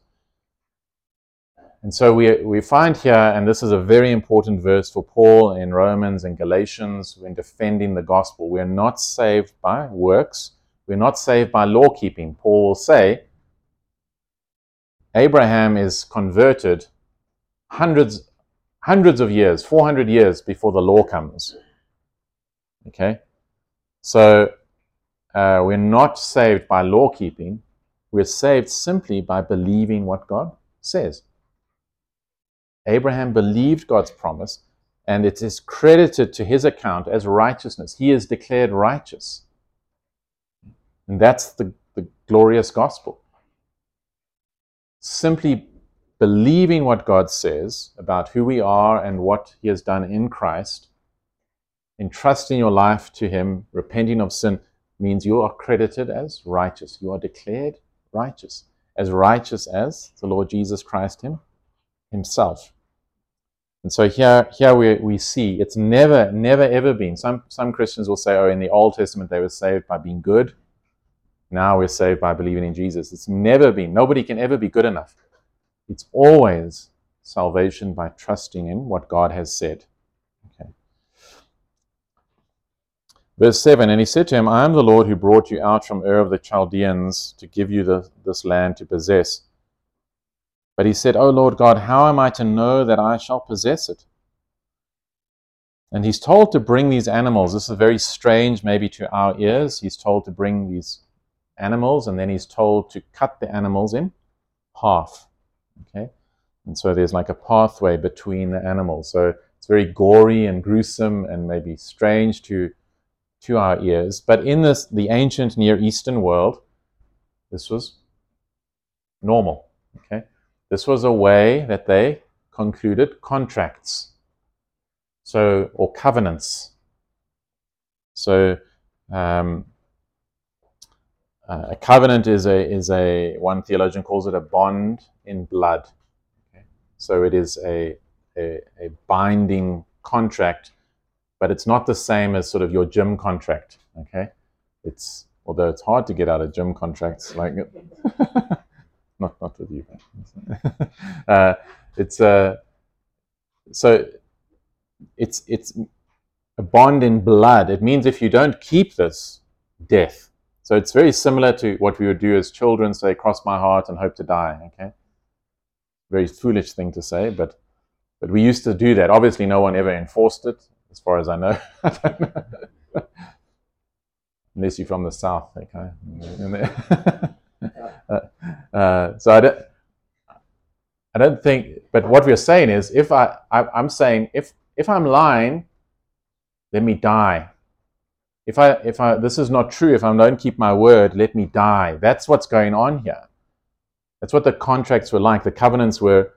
[1.82, 5.54] And so we, we find here, and this is a very important verse for Paul
[5.54, 8.48] in Romans and Galatians when defending the gospel.
[8.48, 10.52] We're not saved by works,
[10.86, 12.34] we're not saved by law keeping.
[12.34, 13.24] Paul will say,
[15.14, 16.86] Abraham is converted
[17.70, 18.30] hundreds,
[18.80, 21.56] hundreds of years, 400 years before the law comes.
[22.88, 23.20] Okay?
[24.02, 24.52] So
[25.34, 27.62] uh, we're not saved by law keeping,
[28.12, 31.22] we're saved simply by believing what God says.
[32.86, 34.60] Abraham believed God's promise,
[35.08, 37.96] and it is credited to his account as righteousness.
[37.98, 39.45] He is declared righteous.
[41.08, 43.20] And that's the, the glorious gospel.
[45.00, 45.66] Simply
[46.18, 50.88] believing what God says about who we are and what He has done in Christ,
[51.98, 54.60] entrusting your life to Him, repenting of sin,
[54.98, 56.98] means you are credited as righteous.
[57.00, 57.76] You are declared
[58.12, 58.64] righteous,
[58.96, 61.40] as righteous as the Lord Jesus Christ him,
[62.10, 62.72] Himself.
[63.82, 67.16] And so here, here we, we see it's never, never, ever been.
[67.16, 70.20] Some, some Christians will say, oh, in the Old Testament they were saved by being
[70.20, 70.54] good.
[71.50, 73.12] Now we're saved by believing in Jesus.
[73.12, 73.94] It's never been.
[73.94, 75.14] Nobody can ever be good enough.
[75.88, 76.90] It's always
[77.22, 79.84] salvation by trusting in what God has said.
[80.46, 80.70] Okay.
[83.38, 85.86] Verse 7 And he said to him, I am the Lord who brought you out
[85.86, 89.42] from Ur of the Chaldeans to give you the, this land to possess.
[90.76, 93.88] But he said, O Lord God, how am I to know that I shall possess
[93.88, 94.04] it?
[95.92, 97.54] And he's told to bring these animals.
[97.54, 99.80] This is very strange, maybe to our ears.
[99.80, 101.00] He's told to bring these
[101.58, 104.12] animals, and then he's told to cut the animals in
[104.80, 105.28] half.
[105.88, 106.10] Okay?
[106.66, 109.10] And so there's like a pathway between the animals.
[109.10, 112.70] So it's very gory and gruesome and maybe strange to,
[113.42, 114.20] to our ears.
[114.20, 116.60] But in this, the ancient Near Eastern world,
[117.50, 117.96] this was
[119.22, 119.66] normal.
[119.96, 120.24] Okay?
[120.70, 124.12] This was a way that they concluded contracts.
[125.22, 126.72] So, or covenants.
[128.14, 128.58] So,
[129.12, 129.66] um,
[131.48, 135.88] uh, a covenant is a is a one theologian calls it a bond in blood.
[136.54, 136.64] Okay?
[136.98, 137.96] So it is a,
[138.36, 140.72] a, a binding contract,
[141.38, 143.78] but it's not the same as sort of your gym contract.
[144.00, 144.28] Okay,
[144.84, 147.54] it's although it's hard to get out of gym contracts like
[149.18, 149.86] not not with you.
[151.28, 151.54] uh,
[151.96, 152.56] it's a uh,
[153.72, 154.06] so
[155.16, 155.78] it's it's
[156.58, 157.70] a bond in blood.
[157.70, 159.40] It means if you don't keep this,
[159.86, 160.25] death.
[160.66, 163.88] So it's very similar to what we would do as children say, cross my heart
[163.88, 164.58] and hope to die.
[164.74, 164.90] Okay?
[166.10, 167.60] Very foolish thing to say, but
[168.20, 169.08] but we used to do that.
[169.08, 171.56] Obviously, no one ever enforced it, as far as I know.
[174.56, 175.90] Unless you're from the south, okay.
[178.08, 178.20] uh,
[178.76, 179.58] uh, so I don't,
[181.14, 181.82] I don't think.
[181.92, 185.66] But what we're saying is, if I, I, I'm saying, if if I'm lying,
[186.72, 187.50] let me die
[188.46, 191.34] if I if I this is not true, if I don't keep my word, let
[191.34, 191.98] me die.
[192.00, 193.28] That's what's going on here.
[194.20, 195.42] That's what the contracts were like.
[195.42, 196.32] The covenants were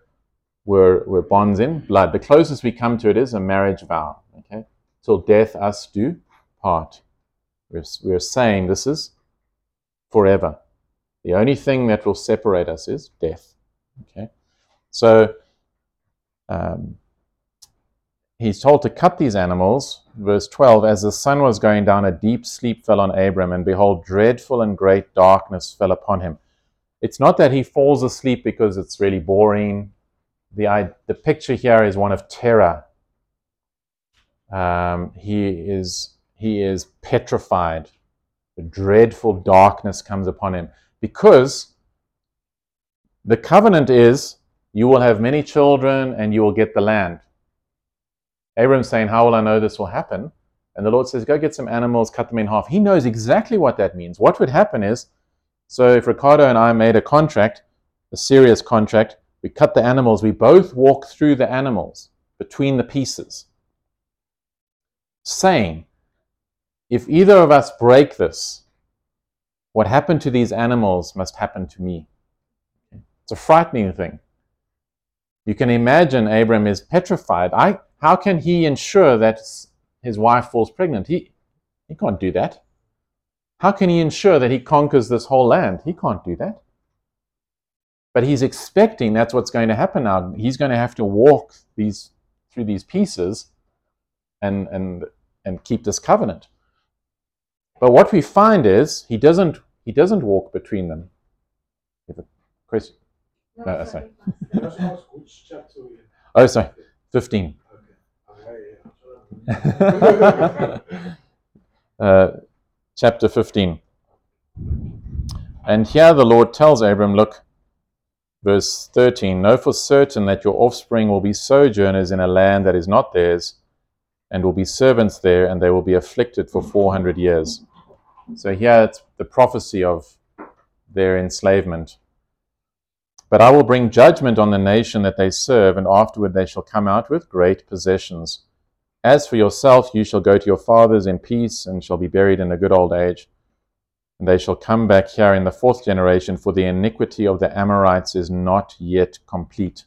[0.66, 2.12] were were bonds in blood.
[2.12, 4.22] The closest we come to it is a marriage vow.
[4.40, 4.66] Okay,
[5.04, 6.18] till death us do
[6.62, 7.02] part.
[7.70, 9.12] We're, we're saying this is
[10.10, 10.58] forever.
[11.24, 13.54] The only thing that will separate us is death.
[14.02, 14.30] Okay,
[14.90, 15.36] so.
[16.52, 16.98] Um,
[18.40, 20.02] he's told to cut these animals.
[20.16, 23.64] Verse 12 As the sun was going down, a deep sleep fell on Abram, and
[23.64, 26.40] behold, dreadful and great darkness fell upon him.
[27.02, 29.92] It's not that he falls asleep because it's really boring.
[30.56, 32.86] The, the picture here is one of terror.
[34.52, 37.90] Um, he, is, he is petrified.
[38.58, 41.74] The dreadful darkness comes upon him because
[43.24, 44.38] the covenant is
[44.74, 47.20] you will have many children and you will get the land.
[48.60, 50.32] Abram's saying, How will I know this will happen?
[50.76, 52.68] And the Lord says, Go get some animals, cut them in half.
[52.68, 54.20] He knows exactly what that means.
[54.20, 55.08] What would happen is,
[55.68, 57.64] so if Ricardo and I made a contract,
[58.12, 62.84] a serious contract, we cut the animals, we both walk through the animals between the
[62.84, 63.46] pieces,
[65.24, 65.86] saying,
[66.90, 68.64] If either of us break this,
[69.72, 72.08] what happened to these animals must happen to me.
[73.24, 74.20] It's a frightening thing.
[75.46, 77.52] You can imagine Abram is petrified.
[77.54, 79.40] I, how can he ensure that
[80.02, 81.08] his wife falls pregnant?
[81.08, 81.32] He,
[81.88, 82.64] he can't do that.
[83.60, 85.82] How can he ensure that he conquers this whole land?
[85.84, 86.62] He can't do that.
[88.14, 90.34] But he's expecting that's what's going to happen now.
[90.36, 92.12] He's going to have to walk these
[92.52, 93.48] through these pieces
[94.42, 95.06] and and
[95.46, 96.48] and keep this covenant.
[97.80, 101.10] But what we find is he doesn't he doesn't walk between them.
[102.68, 102.94] Chris,
[103.58, 104.10] no, uh, no sorry.
[106.36, 106.70] oh, sorry,
[107.12, 107.56] fifteen.
[112.00, 112.30] uh,
[112.96, 113.80] chapter 15.
[115.66, 117.42] And here the Lord tells Abram, look,
[118.44, 122.76] verse 13 Know for certain that your offspring will be sojourners in a land that
[122.76, 123.56] is not theirs,
[124.30, 127.64] and will be servants there, and they will be afflicted for 400 years.
[128.36, 130.16] So here it's the prophecy of
[130.94, 131.98] their enslavement.
[133.32, 136.62] But I will bring judgment on the nation that they serve, and afterward they shall
[136.62, 138.44] come out with great possessions.
[139.04, 142.40] As for yourself, you shall go to your fathers in peace and shall be buried
[142.40, 143.30] in a good old age.
[144.20, 147.58] And they shall come back here in the fourth generation, for the iniquity of the
[147.58, 149.86] Amorites is not yet complete.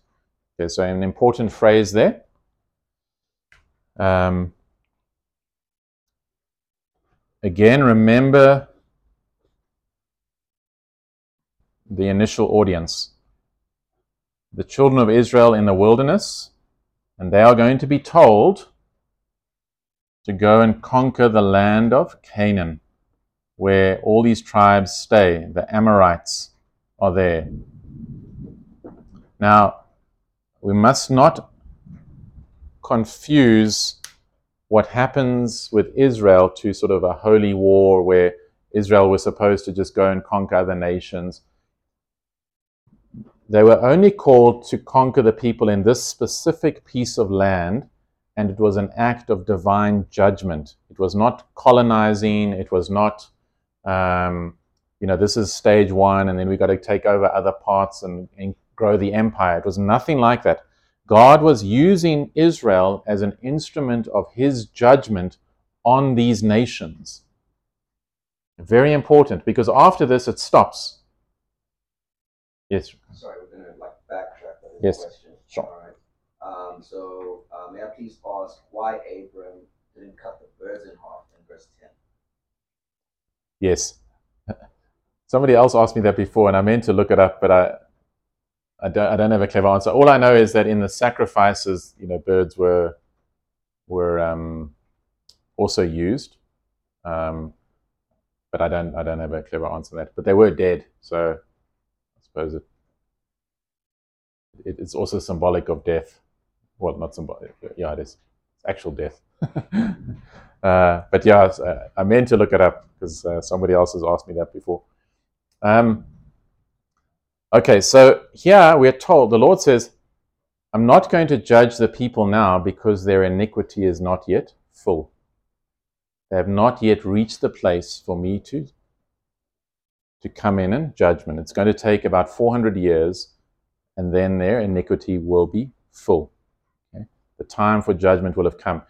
[0.59, 2.23] Okay, so an important phrase there.
[3.99, 4.55] Um,
[7.43, 8.69] again, remember
[11.91, 13.11] the initial audience.
[14.55, 16.51] The children of Israel in the wilderness,
[17.19, 18.69] and they are going to be told
[20.25, 22.81] to go and conquer the land of Canaan,
[23.57, 25.47] where all these tribes stay.
[25.53, 26.51] The Amorites
[27.01, 27.49] are there.
[29.41, 29.81] Now,
[30.61, 31.51] we must not
[32.83, 33.97] confuse
[34.69, 38.35] what happens with Israel to sort of a holy war where
[38.75, 41.43] Israel was supposed to just go and conquer other nations.
[43.49, 47.89] They were only called to conquer the people in this specific piece of land
[48.37, 50.77] and it was an act of divine judgment.
[50.91, 53.29] It was not colonizing, it was not,
[53.85, 54.57] um,
[55.01, 58.03] you know, this is stage one, and then we got to take over other parts
[58.03, 59.59] and, and grow the empire.
[59.59, 60.65] It was nothing like that.
[61.07, 65.37] God was using Israel as an instrument of his judgment
[65.85, 67.23] on these nations.
[68.59, 71.01] Very important because after this it stops.
[72.71, 72.95] Yes.
[73.13, 75.33] Sorry, we're gonna like backtrack on Yes, question.
[75.49, 75.82] sure.
[76.83, 79.61] So uh, may I please ask why Abram
[79.95, 81.91] didn't cut the birds in half in verse ten?
[83.61, 83.99] Yes.
[85.27, 87.75] Somebody else asked me that before, and I meant to look it up, but I,
[88.83, 89.91] I don't, I don't have a clever answer.
[89.91, 92.99] All I know is that in the sacrifices, you know, birds were
[93.87, 94.75] were um,
[95.57, 96.37] also used,
[97.05, 97.55] um,
[98.51, 100.17] but I don't, I don't have a clever answer to that.
[100.17, 101.39] But they were dead, so
[102.17, 102.65] I suppose it,
[104.65, 106.21] it it's also symbolic of death.
[106.83, 108.17] Well, not somebody, Yeah, it is.
[108.57, 109.21] It's actual death.
[110.65, 114.03] uh, but yeah, uh, I meant to look it up because uh, somebody else has
[114.03, 114.83] asked me that before.
[115.63, 116.05] Um,
[117.55, 119.93] okay, so here we are told the Lord says,
[120.73, 125.13] I'm not going to judge the people now because their iniquity is not yet full.
[126.33, 128.67] They have not yet reached the place for me to,
[130.23, 131.39] to come in and judgment.
[131.39, 133.35] It's going to take about 400 years,
[133.97, 136.33] and then their iniquity will be full.
[137.39, 138.83] The time for judgment will have come.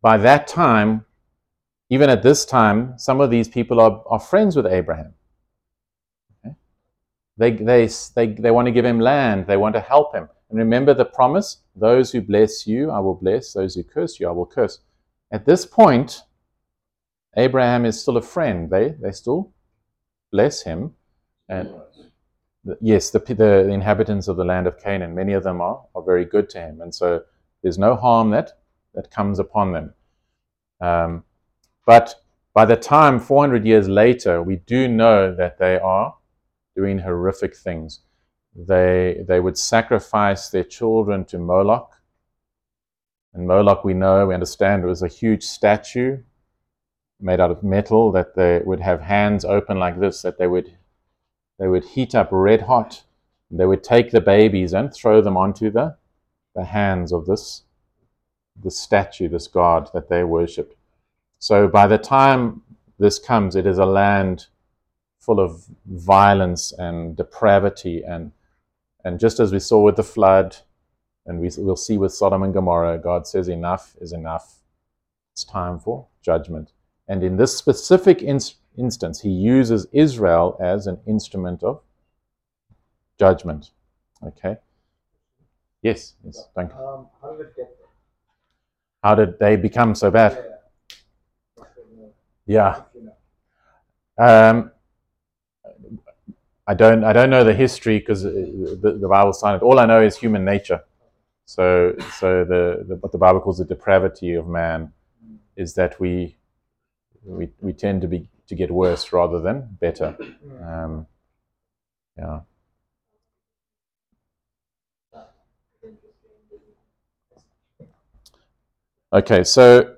[0.00, 1.04] By that time,
[1.90, 5.14] even at this time, some of these people are, are friends with Abraham.
[6.44, 6.54] Okay?
[7.36, 10.28] They, they, they, they want to give him land, they want to help him.
[10.50, 14.28] And remember the promise those who bless you, I will bless, those who curse you,
[14.28, 14.80] I will curse.
[15.32, 16.22] At this point,
[17.36, 18.68] Abraham is still a friend.
[18.68, 19.52] They, they still
[20.30, 20.94] bless him.
[21.48, 21.70] And
[22.80, 26.24] yes, the, the inhabitants of the land of Canaan, many of them are, are very
[26.24, 26.80] good to him.
[26.80, 27.22] And so
[27.62, 28.52] there's no harm that,
[28.94, 29.94] that comes upon them.
[30.80, 31.24] Um,
[31.86, 32.16] but
[32.54, 36.16] by the time 400 years later, we do know that they are
[36.76, 38.00] doing horrific things.
[38.54, 42.02] They, they would sacrifice their children to Moloch.
[43.32, 46.18] And Moloch, we know, we understand, was a huge statue
[47.18, 50.76] made out of metal that they would have hands open like this, that they would,
[51.58, 53.04] they would heat up red hot.
[53.50, 55.96] They would take the babies and throw them onto the,
[56.54, 57.62] the hands of this,
[58.62, 60.76] this statue, this god that they worshipped.
[61.38, 62.62] So by the time
[62.98, 64.46] this comes, it is a land
[65.20, 68.32] full of violence and depravity and
[69.04, 70.56] and just as we saw with the flood
[71.26, 74.58] and we, we'll see with Sodom and Gomorrah, God says enough is enough.
[75.32, 76.72] It's time for judgment.
[77.08, 81.82] And in this specific ins- instance, he uses Israel as an instrument of
[83.18, 83.70] judgment.
[84.24, 84.56] Okay?
[85.82, 86.78] Yes, yes, thank you.
[86.78, 87.88] Um, how did it get there?
[89.02, 90.38] How did they become so bad?
[92.46, 92.82] Yeah.
[94.18, 94.24] Know.
[94.24, 94.70] Um,
[96.66, 97.02] I don't.
[97.02, 99.64] I don't know the history because the, the Bible's silent.
[99.64, 100.82] All I know is human nature.
[101.44, 104.92] So, so the, the what the Bible calls the depravity of man
[105.56, 106.36] is that we
[107.24, 110.16] we we tend to be to get worse rather than better.
[110.64, 111.06] Um,
[112.16, 112.40] yeah.
[119.14, 119.96] Okay, so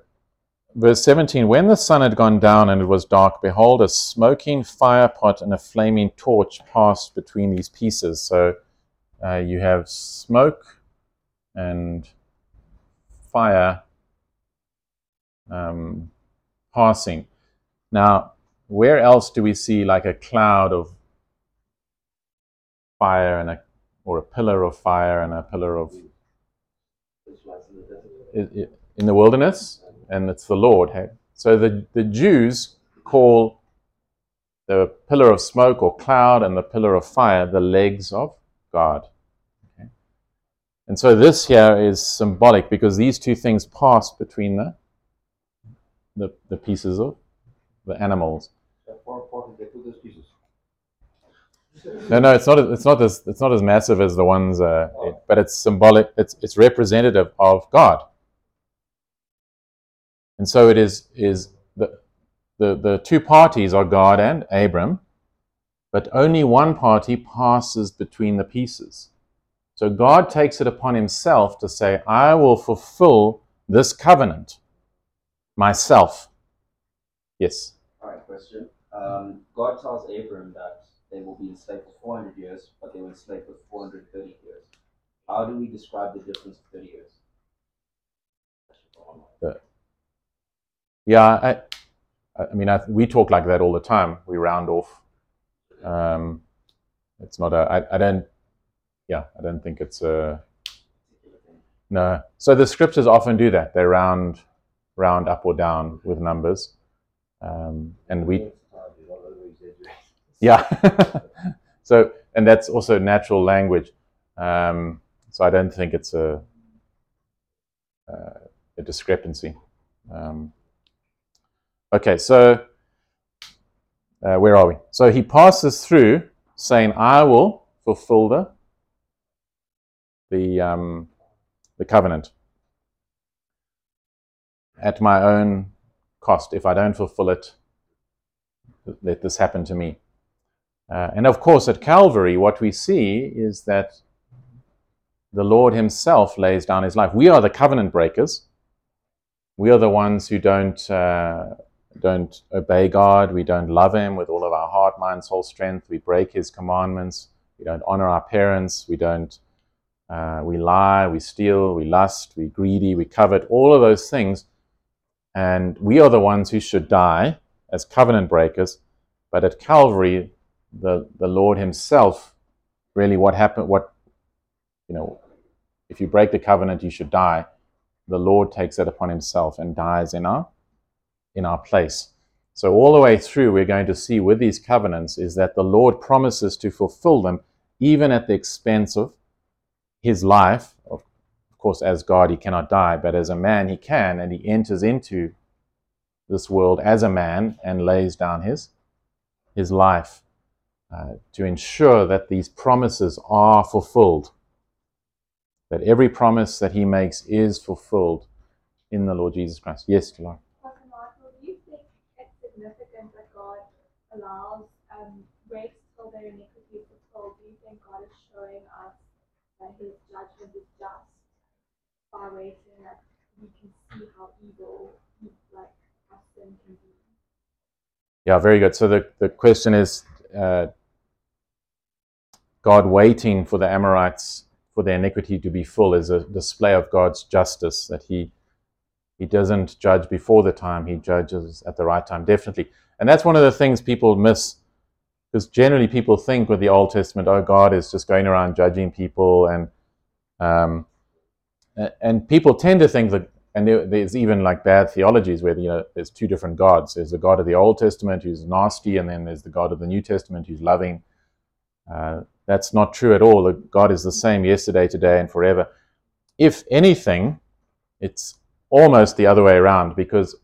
[0.75, 4.61] verse 17 When the sun had gone down and it was dark, behold, a smoking
[4.61, 8.21] fire pot and a flaming torch passed between these pieces.
[8.21, 8.55] So
[9.25, 10.81] uh, you have smoke
[11.55, 12.09] and
[13.31, 13.83] fire
[15.49, 16.11] um,
[16.73, 17.25] passing.
[17.93, 18.33] Now,
[18.67, 20.93] where else do we see like a cloud of
[22.99, 23.61] fire and a
[24.03, 25.93] or a pillar of fire and a pillar of
[27.25, 27.67] Israelites
[28.33, 30.91] in in the wilderness, and it's the Lord.
[30.91, 31.07] Hey?
[31.33, 33.61] So the, the Jews call
[34.67, 38.35] the pillar of smoke or cloud and the pillar of fire the legs of
[38.73, 39.03] God.
[39.79, 39.89] Okay?
[40.87, 44.75] And so this here is symbolic because these two things pass between the,
[46.15, 47.15] the, the pieces of
[47.85, 48.49] the animals.
[52.09, 52.57] No, no, it's not.
[52.59, 56.11] It's not as it's not as massive as the ones, uh, it- but it's symbolic.
[56.17, 58.01] It's it's representative of God,
[60.37, 61.07] and so it is.
[61.15, 61.99] Is the
[62.57, 64.99] the the two parties are God and Abram,
[65.91, 69.09] but only one party passes between the pieces.
[69.75, 74.59] So God takes it upon Himself to say, "I will fulfill this covenant
[75.55, 76.29] myself."
[77.39, 77.73] Yes.
[78.01, 78.69] All right, question.
[78.93, 83.09] Um, God tells Abram that they will be enslaved for 400 years, but they were
[83.09, 84.63] enslaved for 430 years.
[85.27, 87.11] How do we describe the difference of 30 years?
[89.41, 89.59] the
[91.05, 91.61] yeah, I,
[92.41, 94.17] I mean, I, we talk like that all the time.
[94.25, 95.01] We round off.
[95.83, 96.41] Um,
[97.19, 97.57] it's not a.
[97.57, 98.25] I, I don't.
[99.07, 100.43] Yeah, I don't think it's a.
[101.89, 102.21] No.
[102.37, 103.73] So the scriptures often do that.
[103.73, 104.41] They round,
[104.95, 106.73] round up or down with numbers,
[107.41, 108.47] um, and we.
[110.41, 110.67] Yeah.
[111.83, 113.91] so, and that's also natural language.
[114.37, 116.41] Um, so I don't think it's a
[118.07, 118.39] uh,
[118.77, 119.55] a discrepancy.
[120.13, 120.51] Um,
[121.95, 122.65] okay, so
[124.23, 124.75] uh, where are we?
[124.91, 126.23] So he passes through
[126.55, 128.51] saying, "I will fulfill the
[130.29, 131.07] the um,
[131.77, 132.31] the covenant
[134.81, 135.71] at my own
[136.19, 136.53] cost.
[136.53, 137.53] If I don't fulfill it,
[139.01, 139.97] let this happen to me."
[140.89, 144.01] Uh, and of course, at Calvary, what we see is that
[145.33, 147.13] the Lord Himself lays down His life.
[147.13, 148.47] We are the covenant breakers.
[149.57, 151.55] We are the ones who don't uh,
[152.01, 153.33] don't obey God.
[153.33, 155.89] We don't love Him with all of our heart, mind, soul, strength.
[155.89, 157.29] We break His commandments.
[157.57, 158.85] We don't honor our parents.
[158.87, 159.37] We don't.
[160.09, 161.07] Uh, we lie.
[161.07, 161.73] We steal.
[161.73, 162.33] We lust.
[162.35, 162.95] We greedy.
[162.95, 163.45] We covet.
[163.49, 164.45] All of those things,
[165.33, 167.37] and we are the ones who should die
[167.71, 168.79] as covenant breakers.
[169.31, 170.31] But at Calvary,
[170.71, 172.33] the, the Lord Himself,
[172.93, 173.93] really what happened, what,
[174.87, 175.19] you know,
[175.89, 177.45] if you break the covenant, you should die.
[178.07, 180.47] The Lord takes that upon Himself and dies in our,
[181.35, 182.09] in our place.
[182.53, 185.63] So, all the way through, we're going to see with these covenants is that the
[185.63, 187.41] Lord promises to fulfill them
[187.79, 189.13] even at the expense of
[190.01, 190.73] His life.
[190.89, 191.03] Of
[191.57, 194.83] course, as God, He cannot die, but as a man, He can, and He enters
[194.83, 195.33] into
[196.29, 198.69] this world as a man and lays down His,
[199.53, 200.21] his life
[200.95, 204.31] uh, to ensure that these promises are fulfilled,
[205.69, 208.27] that every promise that he makes is fulfilled
[208.91, 209.85] in the Lord Jesus Christ.
[209.87, 210.37] Yes, Laura.
[210.61, 211.81] Pastor Michael, do you think
[212.17, 213.57] it's significant that God
[214.15, 217.37] allows um, breaks till their iniquity is fulfilled?
[217.39, 218.95] Do you think God is showing us
[219.59, 221.11] that His judgment is just
[222.11, 223.03] by waiting that
[223.41, 224.99] we can see how evil,
[225.53, 225.71] like,
[226.11, 226.95] our sin can be?
[228.25, 228.75] Yeah, very good.
[228.75, 230.03] So the, the question is
[230.35, 230.67] uh,
[232.61, 236.89] God waiting for the Amorites for their iniquity to be full is a display of
[236.89, 238.31] God's justice that he
[239.17, 243.25] he doesn't judge before the time he judges at the right time definitely and that's
[243.25, 244.55] one of the things people miss
[245.31, 248.91] because generally people think with the Old Testament oh God is just going around judging
[248.91, 249.67] people and
[250.39, 250.85] um,
[252.01, 255.83] and people tend to think that and there's even like bad theologies where you know
[255.93, 259.25] there's two different gods there's the God of the Old Testament who's nasty and then
[259.25, 261.03] there's the God of the New Testament who's loving
[261.93, 263.51] uh, that's not true at all.
[263.51, 265.67] God is the same yesterday, today, and forever.
[266.37, 267.39] If anything,
[268.01, 268.35] it's
[268.69, 270.35] almost the other way around because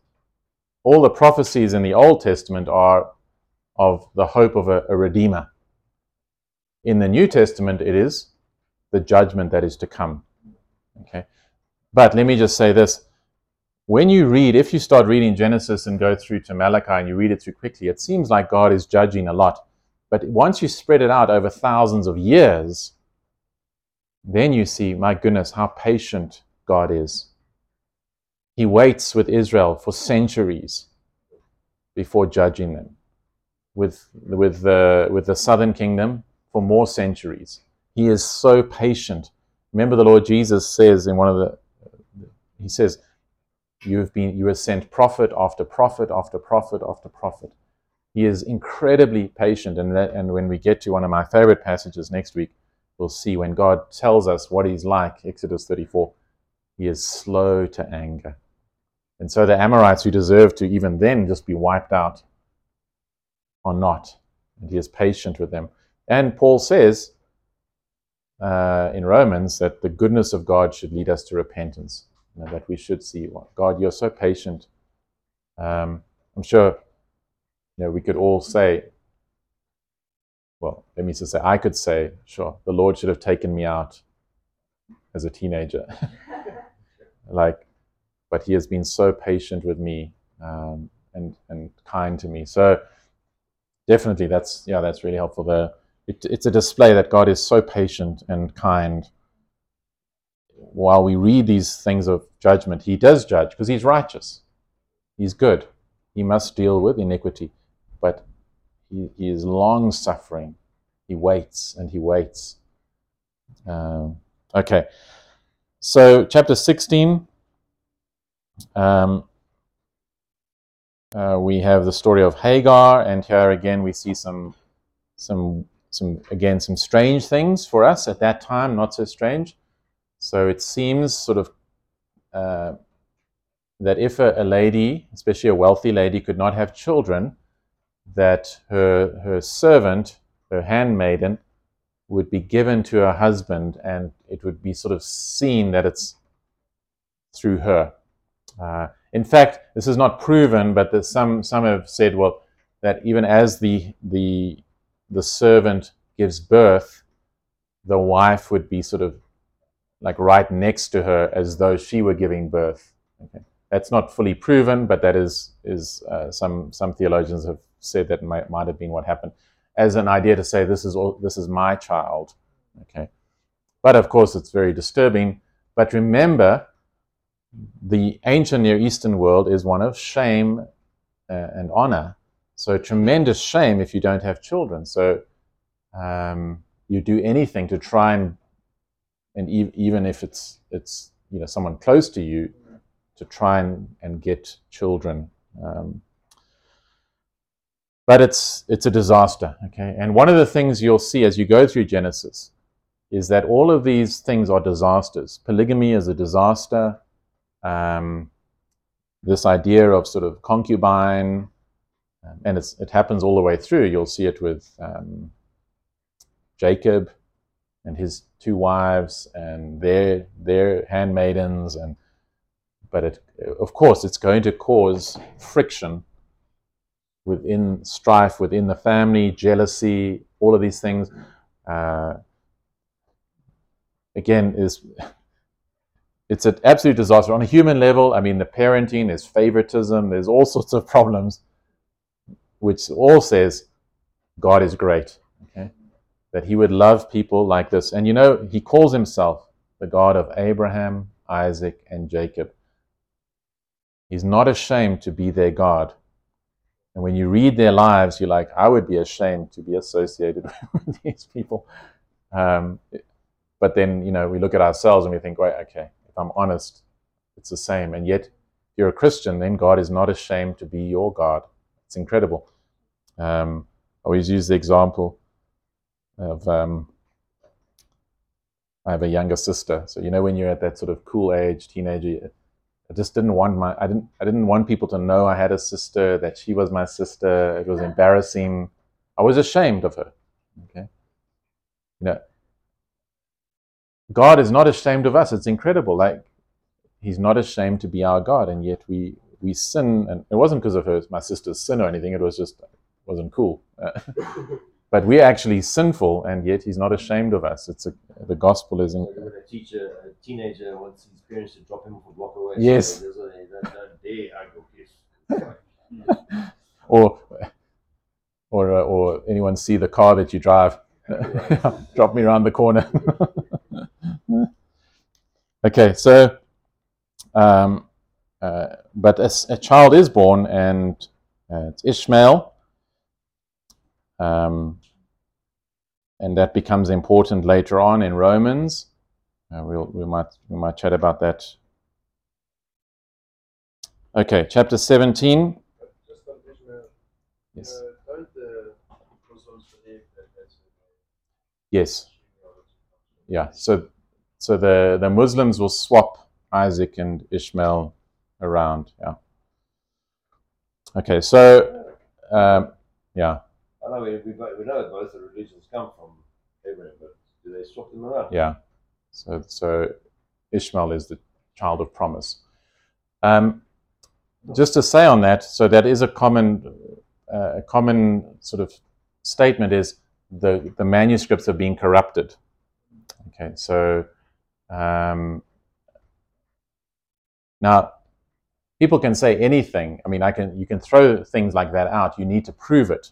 [0.84, 3.12] all the prophecies in the Old Testament are
[3.76, 5.48] of the hope of a, a redeemer.
[6.84, 8.30] In the New Testament, it is
[8.90, 10.24] the judgment that is to come.
[11.02, 11.24] Okay,
[11.94, 13.02] but let me just say this:
[13.86, 17.16] when you read, if you start reading Genesis and go through to Malachi and you
[17.16, 19.58] read it through quickly, it seems like God is judging a lot.
[20.10, 22.92] But once you spread it out over thousands of years,
[24.24, 27.31] then you see, my goodness, how patient God is.
[28.56, 30.86] He waits with Israel for centuries
[31.94, 32.96] before judging them.
[33.74, 37.60] With, with, the, with the southern kingdom, for more centuries.
[37.94, 39.30] He is so patient.
[39.72, 41.58] Remember, the Lord Jesus says in one of the,
[42.60, 42.98] He says,
[43.84, 47.50] You've been, you have sent prophet after prophet after prophet after prophet.
[48.14, 49.76] He is incredibly patient.
[49.76, 52.50] And, that, and when we get to one of my favorite passages next week,
[52.98, 56.12] we'll see when God tells us what he's like, Exodus 34,
[56.82, 58.36] he is slow to anger.
[59.20, 62.24] And so the Amorites who deserve to even then just be wiped out
[63.64, 64.16] are not.
[64.60, 65.68] And he is patient with them.
[66.08, 67.12] And Paul says
[68.40, 72.06] uh, in Romans that the goodness of God should lead us to repentance.
[72.34, 74.66] You know, that we should see, God, you're so patient.
[75.58, 76.02] Um,
[76.36, 76.78] I'm sure
[77.76, 78.86] you know, we could all say,
[80.58, 83.64] well, let me just say, I could say, sure, the Lord should have taken me
[83.64, 84.02] out
[85.14, 85.86] as a teenager.
[87.32, 87.66] like,
[88.30, 90.12] but He has been so patient with me
[90.42, 92.44] um, and and kind to me.
[92.44, 92.80] So
[93.88, 95.44] definitely, that's yeah, that's really helpful.
[95.44, 95.70] There,
[96.06, 99.08] it, it's a display that God is so patient and kind.
[100.54, 104.40] While we read these things of judgment, He does judge because He's righteous.
[105.18, 105.66] He's good.
[106.14, 107.50] He must deal with iniquity
[108.02, 108.26] but
[108.90, 110.56] he, he is long suffering.
[111.08, 112.56] He waits and he waits.
[113.66, 114.18] Um,
[114.54, 114.86] okay,
[115.82, 117.26] so chapter 16,
[118.76, 119.24] Um,
[121.14, 124.54] uh, we have the story of Hagar, and here again we see some,
[125.16, 129.56] some, some again some strange things for us at that time, not so strange.
[130.20, 131.50] So it seems sort of
[132.32, 132.74] uh,
[133.80, 137.36] that if a, a lady, especially a wealthy lady, could not have children,
[138.14, 140.20] that her her servant,
[140.50, 141.38] her handmaiden,
[142.12, 146.16] would be given to her husband, and it would be sort of seen that it's
[147.34, 147.94] through her.
[148.60, 152.42] Uh, in fact, this is not proven, but some some have said, well,
[152.82, 154.58] that even as the the
[155.10, 157.02] the servant gives birth,
[157.86, 159.14] the wife would be sort of
[160.02, 162.92] like right next to her as though she were giving birth.
[163.24, 163.44] Okay.
[163.70, 168.22] That's not fully proven, but that is is uh, some some theologians have said that
[168.22, 169.32] might, might have been what happened
[169.76, 172.34] as an idea to say this is all this is my child.
[172.82, 173.08] Okay.
[173.82, 175.40] But of course it's very disturbing.
[175.74, 176.66] But remember,
[177.82, 180.66] the ancient Near Eastern world is one of shame
[181.30, 182.16] uh, and honor.
[182.56, 184.84] So tremendous shame if you don't have children.
[184.86, 185.22] So
[185.94, 188.36] um, you do anything to try and
[189.34, 192.52] and e- even if it's it's you know someone close to you
[193.16, 195.30] to try and, and get children.
[195.62, 196.02] Um,
[198.06, 199.94] but it's it's a disaster, okay.
[199.98, 202.50] And one of the things you'll see as you go through Genesis
[203.10, 205.38] is that all of these things are disasters.
[205.44, 206.98] Polygamy is a disaster.
[207.62, 208.30] Um,
[209.22, 211.48] this idea of sort of concubine,
[212.26, 213.84] um, and it happens all the way through.
[213.84, 215.30] You'll see it with um,
[216.58, 217.10] Jacob
[217.84, 221.96] and his two wives and their their handmaidens, and
[222.90, 223.18] but it,
[223.60, 226.02] of course, it's going to cause friction
[227.24, 231.10] within strife within the family, jealousy, all of these things.
[231.66, 232.14] Uh,
[234.16, 234.84] again, is
[236.28, 238.14] it's an absolute disaster on a human level.
[238.14, 241.40] I mean, the parenting, there's favoritism, there's all sorts of problems,
[242.58, 243.68] which all says
[244.40, 245.18] God is great.
[245.44, 245.70] Okay,
[246.32, 249.46] that He would love people like this, and you know, He calls Himself
[249.78, 252.52] the God of Abraham, Isaac, and Jacob.
[254.08, 255.94] He's not ashamed to be their God.
[256.94, 260.44] And when you read their lives, you're like, I would be ashamed to be associated
[260.72, 261.66] with these people.
[262.32, 262.78] Um,
[263.60, 266.32] but then, you know, we look at ourselves and we think, wait, okay, if I'm
[266.36, 266.82] honest,
[267.36, 267.94] it's the same.
[267.94, 268.30] And yet, if
[268.76, 271.42] you're a Christian, then God is not ashamed to be your God.
[271.86, 272.50] It's incredible.
[273.18, 273.66] Um,
[274.04, 275.18] I always use the example
[276.18, 276.88] of um,
[278.84, 279.84] I have a younger sister.
[279.86, 282.30] So, you know, when you're at that sort of cool age, teenager,
[282.92, 285.50] I just didn't want my I didn't I didn't want people to know I had
[285.50, 287.56] a sister that she was my sister.
[287.58, 288.68] It was embarrassing.
[289.16, 290.12] I was ashamed of her.
[290.64, 290.88] Okay,
[292.00, 292.20] you know,
[294.12, 295.32] God is not ashamed of us.
[295.32, 295.96] It's incredible.
[295.96, 296.22] Like
[297.00, 300.06] He's not ashamed to be our God, and yet we we sin.
[300.10, 302.12] And it wasn't because of her my sister's sin or anything.
[302.12, 302.68] It was just it
[303.06, 303.62] wasn't cool.
[304.92, 307.68] but we're actually sinful, and yet He's not ashamed of us.
[307.68, 307.94] It's a,
[308.28, 308.94] the gospel is.
[308.94, 312.36] In, When a teacher, a teenager wants his parents to drop him off a block
[312.36, 312.56] away.
[312.58, 313.00] Yes.
[313.00, 314.90] So a, they don't dare argue with this.
[316.88, 317.18] or
[318.52, 320.78] or uh, or anyone see the car that you drive
[321.96, 322.86] drop me around the corner
[325.66, 326.36] okay so
[327.34, 327.86] um,
[328.42, 331.08] uh, but as a child is born and
[331.50, 332.51] uh, it's ishmael
[334.22, 334.78] um,
[336.20, 338.86] and that becomes important later on in romans.
[339.54, 341.44] Uh, we'll, we might we might chat about that.
[344.14, 345.58] Okay chapter 17
[346.08, 346.82] Just on Ishmael,
[347.54, 347.72] yes.
[347.72, 348.72] uh, don't the
[349.30, 350.56] Muslims believe that that's
[351.70, 352.08] yes.
[353.28, 353.88] Yeah, so
[354.38, 357.94] so the the Muslims will swap Isaac and Ishmael
[358.42, 358.92] around.
[359.00, 359.14] Yeah.
[360.94, 361.94] Okay, so
[362.30, 362.72] um,
[363.14, 363.38] yeah,
[363.84, 366.10] I know we, we, know that both the religions come from
[366.70, 368.32] Abraham, but do they swap them around?
[368.32, 368.54] yeah.
[369.10, 369.88] So so
[370.52, 371.18] Ishmael is the
[371.54, 372.42] child of promise.
[373.22, 373.62] Um,
[374.54, 376.74] just to say on that, so that is a common
[377.32, 378.72] uh, a common sort of
[379.22, 379.96] statement is
[380.30, 382.34] the the manuscripts are being corrupted.
[383.28, 384.04] Okay, so
[384.70, 385.42] um,
[387.60, 387.92] now
[388.78, 390.00] people can say anything.
[390.04, 392.18] I mean, I can you can throw things like that out.
[392.18, 393.10] You need to prove it.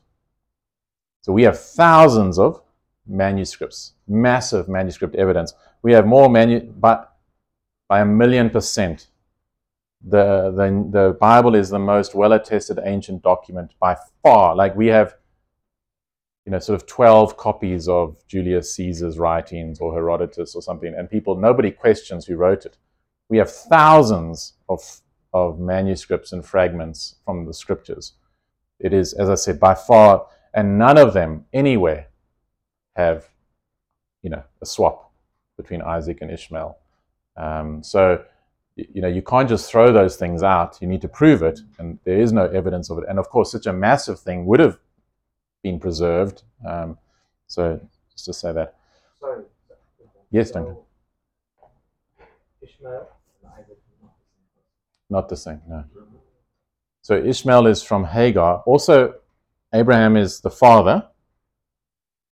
[1.23, 2.62] So we have thousands of
[3.07, 5.53] manuscripts, massive manuscript evidence.
[5.83, 7.12] We have more manu but
[7.89, 9.09] by a million percent.
[10.03, 14.57] The, the the Bible is the most well attested ancient document by far.
[14.57, 15.14] Like we have
[16.47, 21.11] you know, sort of 12 copies of Julius Caesar's writings or Herodotus or something, and
[21.11, 22.77] people, nobody questions who wrote it.
[23.29, 24.81] We have thousands of
[25.33, 28.14] of manuscripts and fragments from the scriptures.
[28.81, 32.09] It is, as I said, by far, and none of them anywhere
[32.96, 33.28] have,
[34.22, 35.12] you know, a swap
[35.57, 36.76] between Isaac and Ishmael.
[37.36, 38.24] Um, so,
[38.76, 40.78] you know, you can't just throw those things out.
[40.80, 43.05] You need to prove it, and there is no evidence of it.
[43.09, 44.78] And of course, such a massive thing would have
[45.62, 46.42] been preserved.
[46.66, 46.98] Um,
[47.46, 47.80] so,
[48.12, 48.76] just to say that.
[49.20, 49.44] Sorry.
[50.30, 50.76] Yes, Duncan.
[52.62, 53.09] Ishmael
[53.42, 55.61] and Isaac are not the same.
[55.68, 56.16] Not the same, no.
[57.03, 58.62] So Ishmael is from Hagar.
[58.66, 59.14] Also,
[59.73, 61.07] Abraham is the father.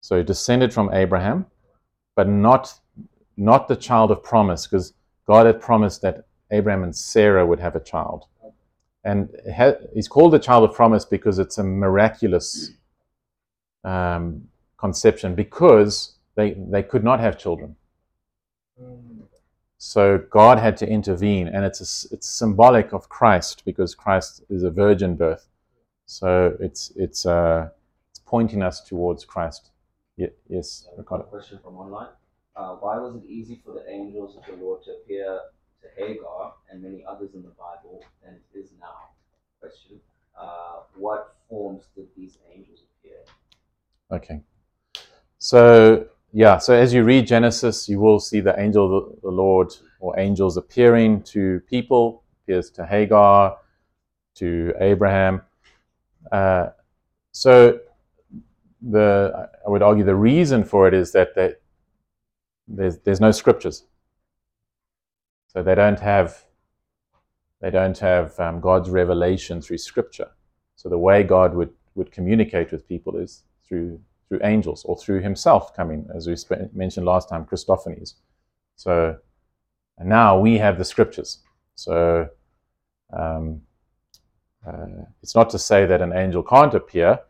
[0.00, 1.46] So descended from Abraham,
[2.14, 2.80] but not
[3.36, 4.94] not the child of promise, because
[5.26, 8.24] God had promised that Abraham and Sarah would have a child.
[9.04, 9.28] And
[9.94, 12.72] he's called the child of promise because it's a miraculous
[13.84, 17.76] um, conception, because they, they could not have children.
[19.78, 24.64] So God had to intervene, and it's a, it's symbolic of Christ because Christ is
[24.64, 25.46] a virgin birth.
[26.08, 27.68] So it's it's uh,
[28.10, 29.70] it's pointing us towards Christ.
[30.16, 31.24] Ye- yes, Ricardo.
[31.24, 32.08] question from online.
[32.56, 35.38] Uh, why was it easy for the angels of the Lord to appear
[35.82, 39.10] to Hagar and many others in the Bible than it is now?
[39.60, 40.00] Question.
[40.36, 43.18] Uh, what forms did these angels appear?
[44.10, 44.40] Okay.
[45.38, 49.76] So yeah, so as you read Genesis, you will see the angel of the Lord
[50.00, 52.22] or angels appearing to people.
[52.44, 53.58] Appears to Hagar,
[54.36, 55.42] to Abraham.
[56.30, 56.68] Uh,
[57.32, 57.78] so
[58.80, 61.34] the I would argue the reason for it is that
[62.66, 63.84] there's there's no scriptures,
[65.48, 66.44] so they don't have
[67.60, 70.30] they don't have um, God's revelation through scripture.
[70.76, 75.20] So the way God would would communicate with people is through through angels or through
[75.20, 78.14] Himself coming, as we sp- mentioned last time, Christophanies.
[78.76, 79.16] So
[79.98, 81.40] and now we have the scriptures.
[81.74, 82.28] So
[83.12, 83.62] um,
[84.68, 87.20] uh, it's not to say that an angel can't appear,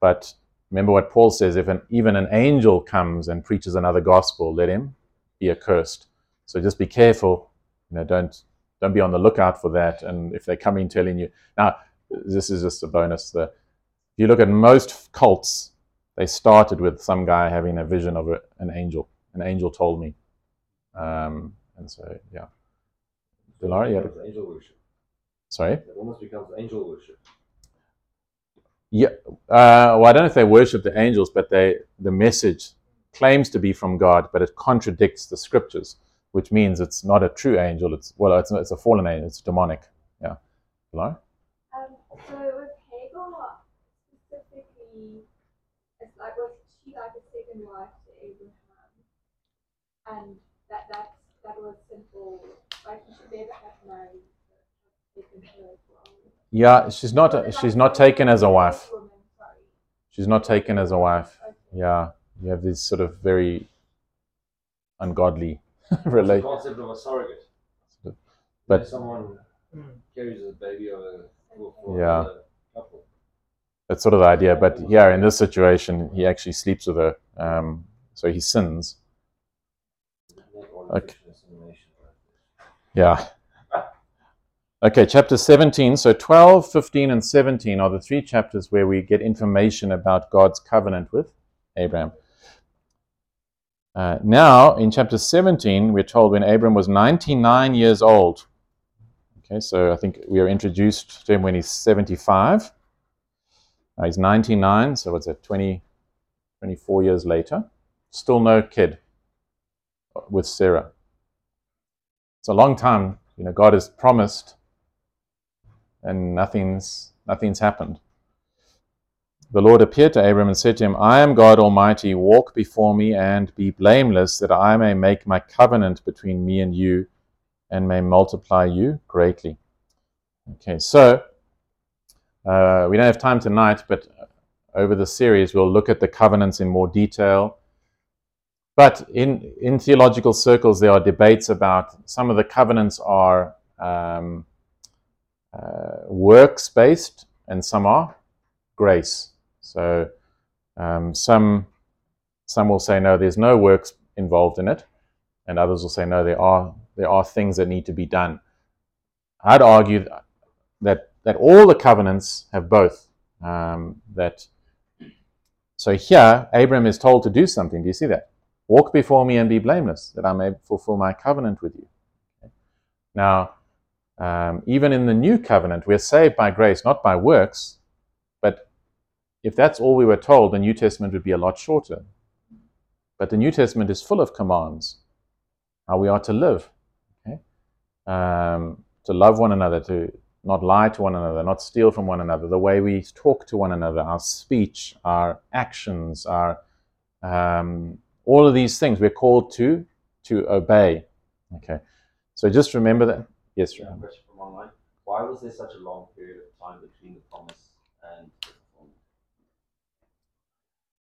[0.00, 0.32] but
[0.70, 4.68] remember what Paul says: if an, even an angel comes and preaches another gospel, let
[4.68, 4.94] him
[5.40, 6.06] be accursed.
[6.46, 7.50] So just be careful.
[7.90, 8.42] You know, don't
[8.80, 10.02] don't be on the lookout for that.
[10.02, 11.76] And if they're coming telling you now,
[12.10, 13.30] this is just a bonus.
[13.30, 15.72] The, if you look at most cults,
[16.16, 19.08] they started with some guy having a vision of a, an angel.
[19.32, 20.14] An angel told me,
[20.94, 22.46] um, and so yeah.
[23.60, 24.76] Delara, you had a- angel worship.
[25.54, 25.74] Sorry.
[25.74, 27.18] It almost becomes angel worship.
[28.90, 29.08] Yeah,
[29.48, 32.70] uh, well, I don't know if they worship the angels, but they the message
[33.12, 35.96] claims to be from God, but it contradicts the scriptures,
[36.32, 37.94] which means it's not a true angel.
[37.94, 39.26] It's well, it's it's a fallen angel.
[39.26, 39.82] It's demonic.
[40.22, 40.36] Yeah,
[40.92, 41.16] Hello?
[41.74, 41.90] Um,
[42.28, 43.58] so with Hagar
[44.14, 45.26] specifically,
[46.00, 46.52] it's like was
[46.84, 48.94] she like a second wife to Abraham,
[50.06, 50.36] and
[50.70, 52.46] that that that was simple.
[52.86, 54.22] Like she should never have married.
[54.22, 55.03] a second her as well.
[56.50, 57.54] Yeah, she's not.
[57.60, 58.90] She's not taken as a wife.
[60.10, 61.38] She's not taken as a wife.
[61.74, 62.10] Yeah,
[62.40, 63.68] you have this sort of very
[65.00, 65.60] ungodly
[65.90, 66.42] the relate.
[66.42, 67.48] concept of a surrogate.
[68.04, 68.14] But-
[68.66, 69.38] Where someone
[70.14, 71.24] carries a baby of a
[71.56, 72.20] for, for Yeah.
[72.20, 72.40] another
[72.74, 73.02] couple.
[73.88, 74.54] That's sort of the idea.
[74.54, 77.84] But yeah, in this situation, he actually sleeps with her, um,
[78.14, 78.96] so he sins.
[80.90, 81.00] Okay.
[81.00, 82.66] fiction assimilation, right?
[82.94, 83.26] Yeah.
[84.84, 85.96] Okay, chapter 17.
[85.96, 90.60] So 12, 15, and 17 are the three chapters where we get information about God's
[90.60, 91.26] covenant with
[91.78, 92.12] Abraham.
[93.94, 98.46] Uh, now, in chapter 17, we're told when Abram was 99 years old.
[99.38, 102.70] Okay, so I think we are introduced to him when he's 75.
[103.96, 105.82] Now he's 99, so what's that, 20,
[106.58, 107.64] 24 years later?
[108.10, 108.98] Still no kid
[110.28, 110.90] with Sarah.
[112.40, 113.18] It's a long time.
[113.38, 114.56] You know, God has promised,
[116.04, 117.98] and nothing's nothing's happened.
[119.50, 122.94] The Lord appeared to Abram and said to him, I am God Almighty, walk before
[122.94, 127.06] me and be blameless, that I may make my covenant between me and you
[127.70, 129.56] and may multiply you greatly.
[130.54, 131.22] Okay, so
[132.44, 134.08] uh, we don't have time tonight, but
[134.74, 137.58] over the series we'll look at the covenants in more detail.
[138.76, 144.46] But in, in theological circles, there are debates about some of the covenants are um,
[145.54, 148.16] uh, works based and some are
[148.76, 149.30] grace.
[149.60, 150.10] So
[150.76, 151.66] um, some
[152.46, 154.84] some will say no, there's no works involved in it,
[155.46, 158.40] and others will say no, there are there are things that need to be done.
[159.42, 160.06] I'd argue
[160.80, 163.08] that that all the covenants have both.
[163.42, 164.46] Um, that
[165.76, 167.82] so here Abram is told to do something.
[167.82, 168.30] Do you see that?
[168.68, 171.86] Walk before me and be blameless, that I may fulfill my covenant with you.
[173.14, 173.54] Now,
[174.18, 177.78] Um, even in the new covenant, we're saved by grace, not by works.
[178.40, 178.70] But
[179.42, 182.04] if that's all we were told, the New Testament would be a lot shorter.
[183.18, 184.98] But the New Testament is full of commands
[185.88, 186.70] how we are to live,
[187.26, 187.38] okay?
[188.06, 190.10] um, to love one another, to
[190.44, 193.56] not lie to one another, not steal from one another, the way we talk to
[193.56, 196.58] one another, our speech, our actions, our
[197.22, 199.84] um, all of these things we're called to
[200.24, 201.04] to obey.
[201.56, 201.78] Okay,
[202.34, 203.26] so just remember that.
[203.56, 204.00] Yes, Yeah, Ram.
[204.00, 204.70] question from online.
[205.04, 207.70] Why was there such a long period of time between the promise
[208.18, 208.96] and the fulfillment?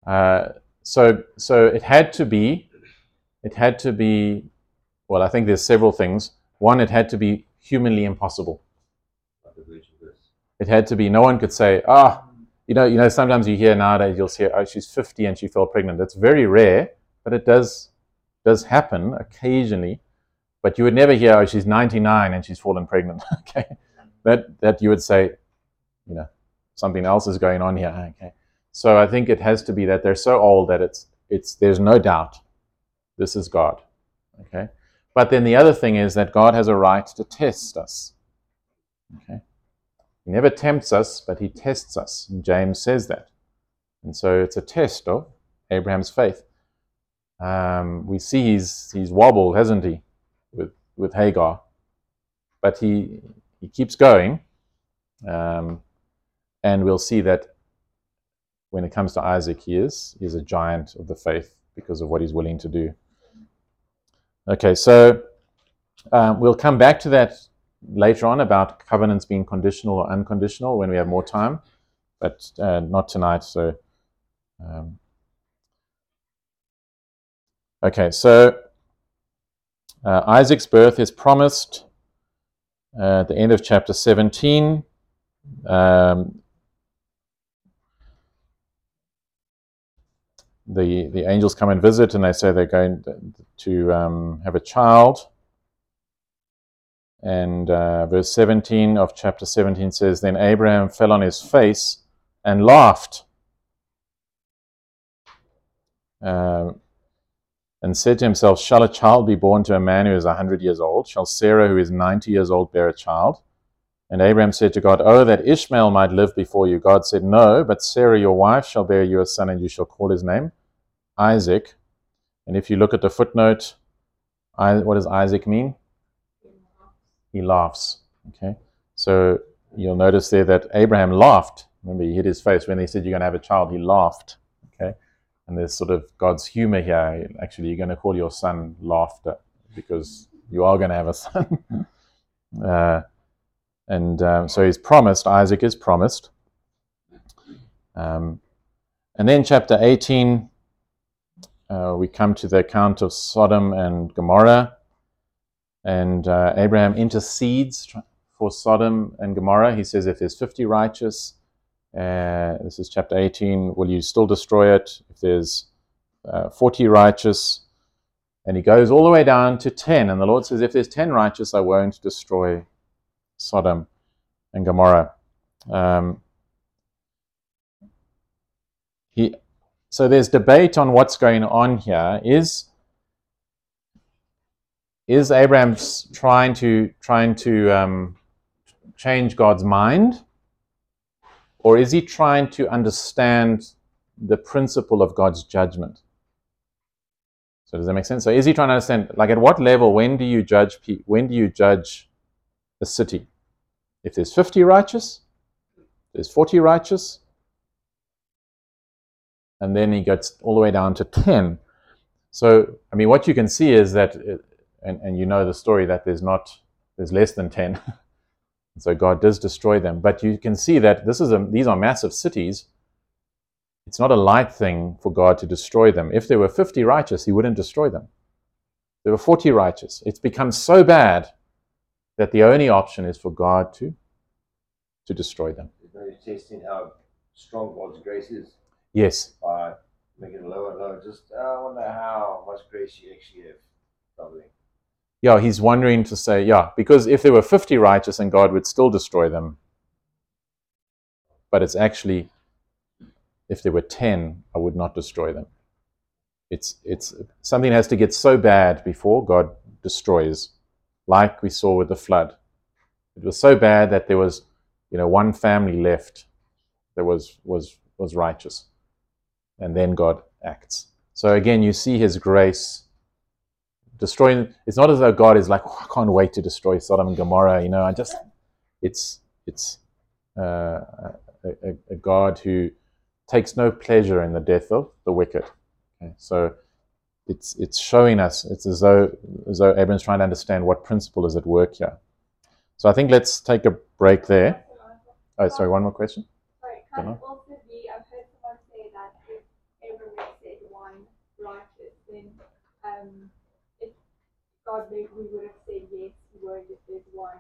[0.06, 2.70] Uh, so so it had to be,
[3.44, 4.46] it had to be.
[5.08, 6.32] Well, I think there's several things.
[6.60, 8.62] One, it had to be humanly impossible.
[9.46, 10.16] Like the virgin birth?
[10.60, 11.10] It had to be.
[11.10, 12.24] No one could say, ah,
[12.68, 13.10] you know, you know.
[13.10, 15.98] Sometimes you hear nowadays, you'll say, oh, she's 50 and she fell pregnant.
[16.00, 16.92] That's very rare,
[17.24, 17.90] but it does
[18.46, 20.00] does happen occasionally.
[20.64, 23.22] But you would never hear, oh, she's 99 and she's fallen pregnant.
[23.40, 23.66] okay,
[24.24, 25.34] that that you would say,
[26.08, 26.28] you know,
[26.74, 28.16] something else is going on here.
[28.18, 28.34] Okay,
[28.72, 31.80] so I think it has to be that they're so old that it's it's there's
[31.80, 32.38] no doubt
[33.18, 33.82] this is God.
[34.42, 34.70] Okay,
[35.14, 38.14] but then the other thing is that God has a right to test us.
[39.18, 39.42] Okay.
[40.26, 42.28] He never tempts us, but he tests us.
[42.30, 43.28] And James says that.
[44.04, 45.28] And so it's a test of
[45.70, 46.44] Abraham's faith.
[47.40, 50.02] Um, we see he's, he's wobbled, hasn't he,
[50.96, 51.62] with, Hagar.
[52.62, 53.22] But he,
[53.60, 54.40] he keeps going.
[55.28, 55.82] Um,
[56.64, 57.48] and we'll see that
[58.70, 62.02] when it comes to Isaac, he is, he is a giant of the faith because
[62.02, 62.94] of what he's willing to do.
[64.48, 65.24] Okay, so
[66.12, 67.34] um, we'll come back to that
[67.88, 71.60] later on about covenants being conditional or unconditional when we have more time,
[72.20, 73.44] but uh, not tonight.
[73.44, 73.76] So,
[74.64, 75.00] um,
[77.84, 78.60] okay, so
[80.04, 81.86] uh, Isaac's birth is promised
[83.00, 84.84] uh, at the end of chapter 17.
[85.66, 86.40] Um,
[90.66, 93.04] the the angels come and visit, and they say they're going
[93.58, 95.28] to um, have a child.
[97.24, 102.00] And uh, verse 17 of chapter 17 says, Then Abraham fell on his face
[102.44, 103.24] and laughed,
[106.22, 106.74] uh,
[107.84, 110.34] and said to himself, Shall a child be born to a man who is a
[110.34, 111.08] hundred years old?
[111.08, 113.42] Shall Sarah, who is ninety years old, bear a child?
[114.10, 116.80] And Abraham said to God, Oh, that Ishmael might live before you.
[116.80, 119.86] God said, No, but Sarah, your wife, shall bear you a son, and you shall
[119.86, 120.52] call his name
[121.18, 121.76] Isaac.
[122.48, 123.76] And if you look at the footnote,
[124.58, 125.76] I, what does Isaac mean?
[127.34, 127.98] he laughs.
[128.30, 128.56] Okay,
[128.96, 129.40] so
[129.76, 131.66] you'll notice there that Abraham laughed.
[131.84, 133.78] Remember, he hit his face when he said, "You're going to have a child." He
[133.78, 134.38] laughed.
[135.54, 137.30] And there's sort of God's humor here.
[137.40, 139.38] Actually, you're going to call your son laughter
[139.76, 141.88] because you are going to have a son.
[142.66, 143.02] uh,
[143.88, 145.28] and um, so he's promised.
[145.28, 146.32] Isaac is promised.
[147.96, 148.42] Um,
[149.16, 150.50] and then chapter 18,
[151.70, 154.76] uh, we come to the account of Sodom and Gomorrah
[155.84, 157.94] and uh, Abraham intercedes
[158.40, 159.76] for Sodom and Gomorrah.
[159.76, 161.36] He says, if there's 50 righteous,
[161.98, 165.02] uh, this is chapter 18, will you still destroy it?
[165.10, 165.68] If there's
[166.26, 167.62] uh, 40 righteous,
[168.46, 170.10] and he goes all the way down to 10.
[170.10, 172.66] And the Lord says, if there's 10 righteous, I won't destroy
[173.38, 173.88] Sodom
[174.54, 175.12] and Gomorrah.
[175.72, 176.22] Um,
[179.16, 179.36] he,
[179.90, 182.20] so there's debate on what's going on here.
[182.24, 182.66] Is
[185.08, 185.76] is Abraham
[186.14, 188.16] trying to trying to um,
[188.96, 190.24] change God's mind,
[191.64, 193.74] or is he trying to understand
[194.18, 196.02] the principle of God's judgment?
[197.66, 198.24] So does that make sense?
[198.24, 199.94] So is he trying to understand, like, at what level?
[199.94, 200.78] When do you judge?
[201.06, 202.10] When do you judge
[202.82, 203.28] a city?
[204.04, 205.22] If there's fifty righteous,
[206.14, 207.20] there's forty righteous,
[209.60, 211.58] and then he gets all the way down to ten.
[212.30, 214.16] So I mean, what you can see is that.
[214.16, 214.38] Uh,
[214.84, 216.58] and, and you know the story that there's not
[216.98, 217.80] there's less than 10
[218.78, 220.00] so god does destroy them.
[220.00, 222.66] But you can see that this is a, these are massive cities.
[223.86, 226.12] It's not a light thing for god to destroy them.
[226.14, 228.08] If there were 50 righteous he wouldn't destroy them.
[229.04, 230.02] There were 40 righteous.
[230.06, 231.30] It's become so bad
[232.18, 233.94] that the only option is for god to
[235.06, 235.70] to destroy them.
[235.82, 236.94] There's no testing how
[237.34, 238.56] strong God's grace is.
[238.94, 239.34] Yes.
[239.42, 239.74] By
[240.20, 241.02] making it lower and lower.
[241.04, 243.58] Just I wonder how much grace you actually have.
[244.18, 244.44] Something.
[245.24, 248.68] Yeah, he's wondering to say, yeah, because if there were 50 righteous and God would
[248.68, 249.58] still destroy them,
[251.50, 252.28] but it's actually,
[253.48, 255.46] if there were 10, I would not destroy them.
[256.50, 259.52] It's, it's something has to get so bad before God
[259.82, 260.50] destroys,
[261.08, 262.36] like we saw with the flood.
[263.16, 264.42] it was so bad that there was,
[264.92, 266.26] you know, one family left
[266.98, 268.66] that was was was righteous,
[269.58, 270.88] and then God acts.
[271.14, 272.84] So again, you see His grace
[274.00, 274.54] destroying.
[274.68, 277.18] It's not as though God is like, oh, I can't wait to destroy Sodom and
[277.18, 277.64] Gomorrah.
[277.64, 278.16] You know, I just,
[278.82, 279.80] it's it's
[280.38, 280.80] uh,
[281.44, 282.72] a, a, a God who
[283.28, 285.44] takes no pleasure in the death of the wicked.
[286.02, 286.54] Okay, so
[287.28, 288.46] it's it's showing us.
[288.46, 289.16] It's as though
[289.50, 291.98] as though Abram's trying to understand what principle is at work here.
[292.78, 294.66] So I think let's take a break there.
[295.40, 296.26] Oh, sorry, one more question.
[296.62, 297.20] Sorry, Don't can know.
[297.28, 299.42] also be, I've heard someone say that if
[300.44, 301.08] said one
[301.40, 302.32] righteous, then
[302.84, 303.32] um,
[304.66, 306.12] God made, we would have said yes,
[306.70, 307.38] if there's one.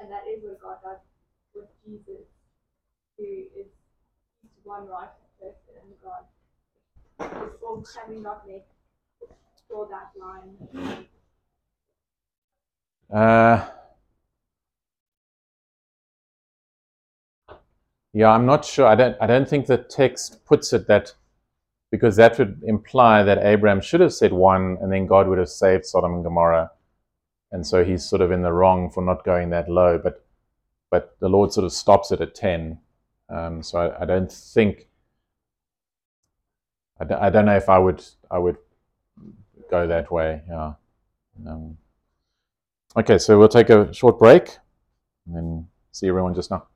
[0.00, 0.98] And that is what God does
[1.54, 2.26] with Jesus,
[3.16, 3.66] who is
[4.64, 6.24] one righteous person and God.
[7.18, 8.64] Can we not make
[9.68, 11.06] draw that line?
[13.12, 13.68] Uh,
[18.12, 18.86] yeah, I'm not sure.
[18.86, 19.16] I don't.
[19.20, 21.14] I don't think the text puts it that
[21.94, 25.48] because that would imply that Abraham should have said one, and then God would have
[25.48, 26.72] saved Sodom and Gomorrah,
[27.52, 29.96] and so he's sort of in the wrong for not going that low.
[30.02, 30.26] But
[30.90, 32.80] but the Lord sort of stops it at ten.
[33.28, 34.88] Um, so I, I don't think.
[36.98, 38.56] I don't, don't know if I would I would
[39.70, 40.42] go that way.
[40.48, 40.72] Yeah.
[41.46, 41.78] Um,
[42.96, 44.48] okay, so we'll take a short break
[45.26, 46.66] and then see everyone just now.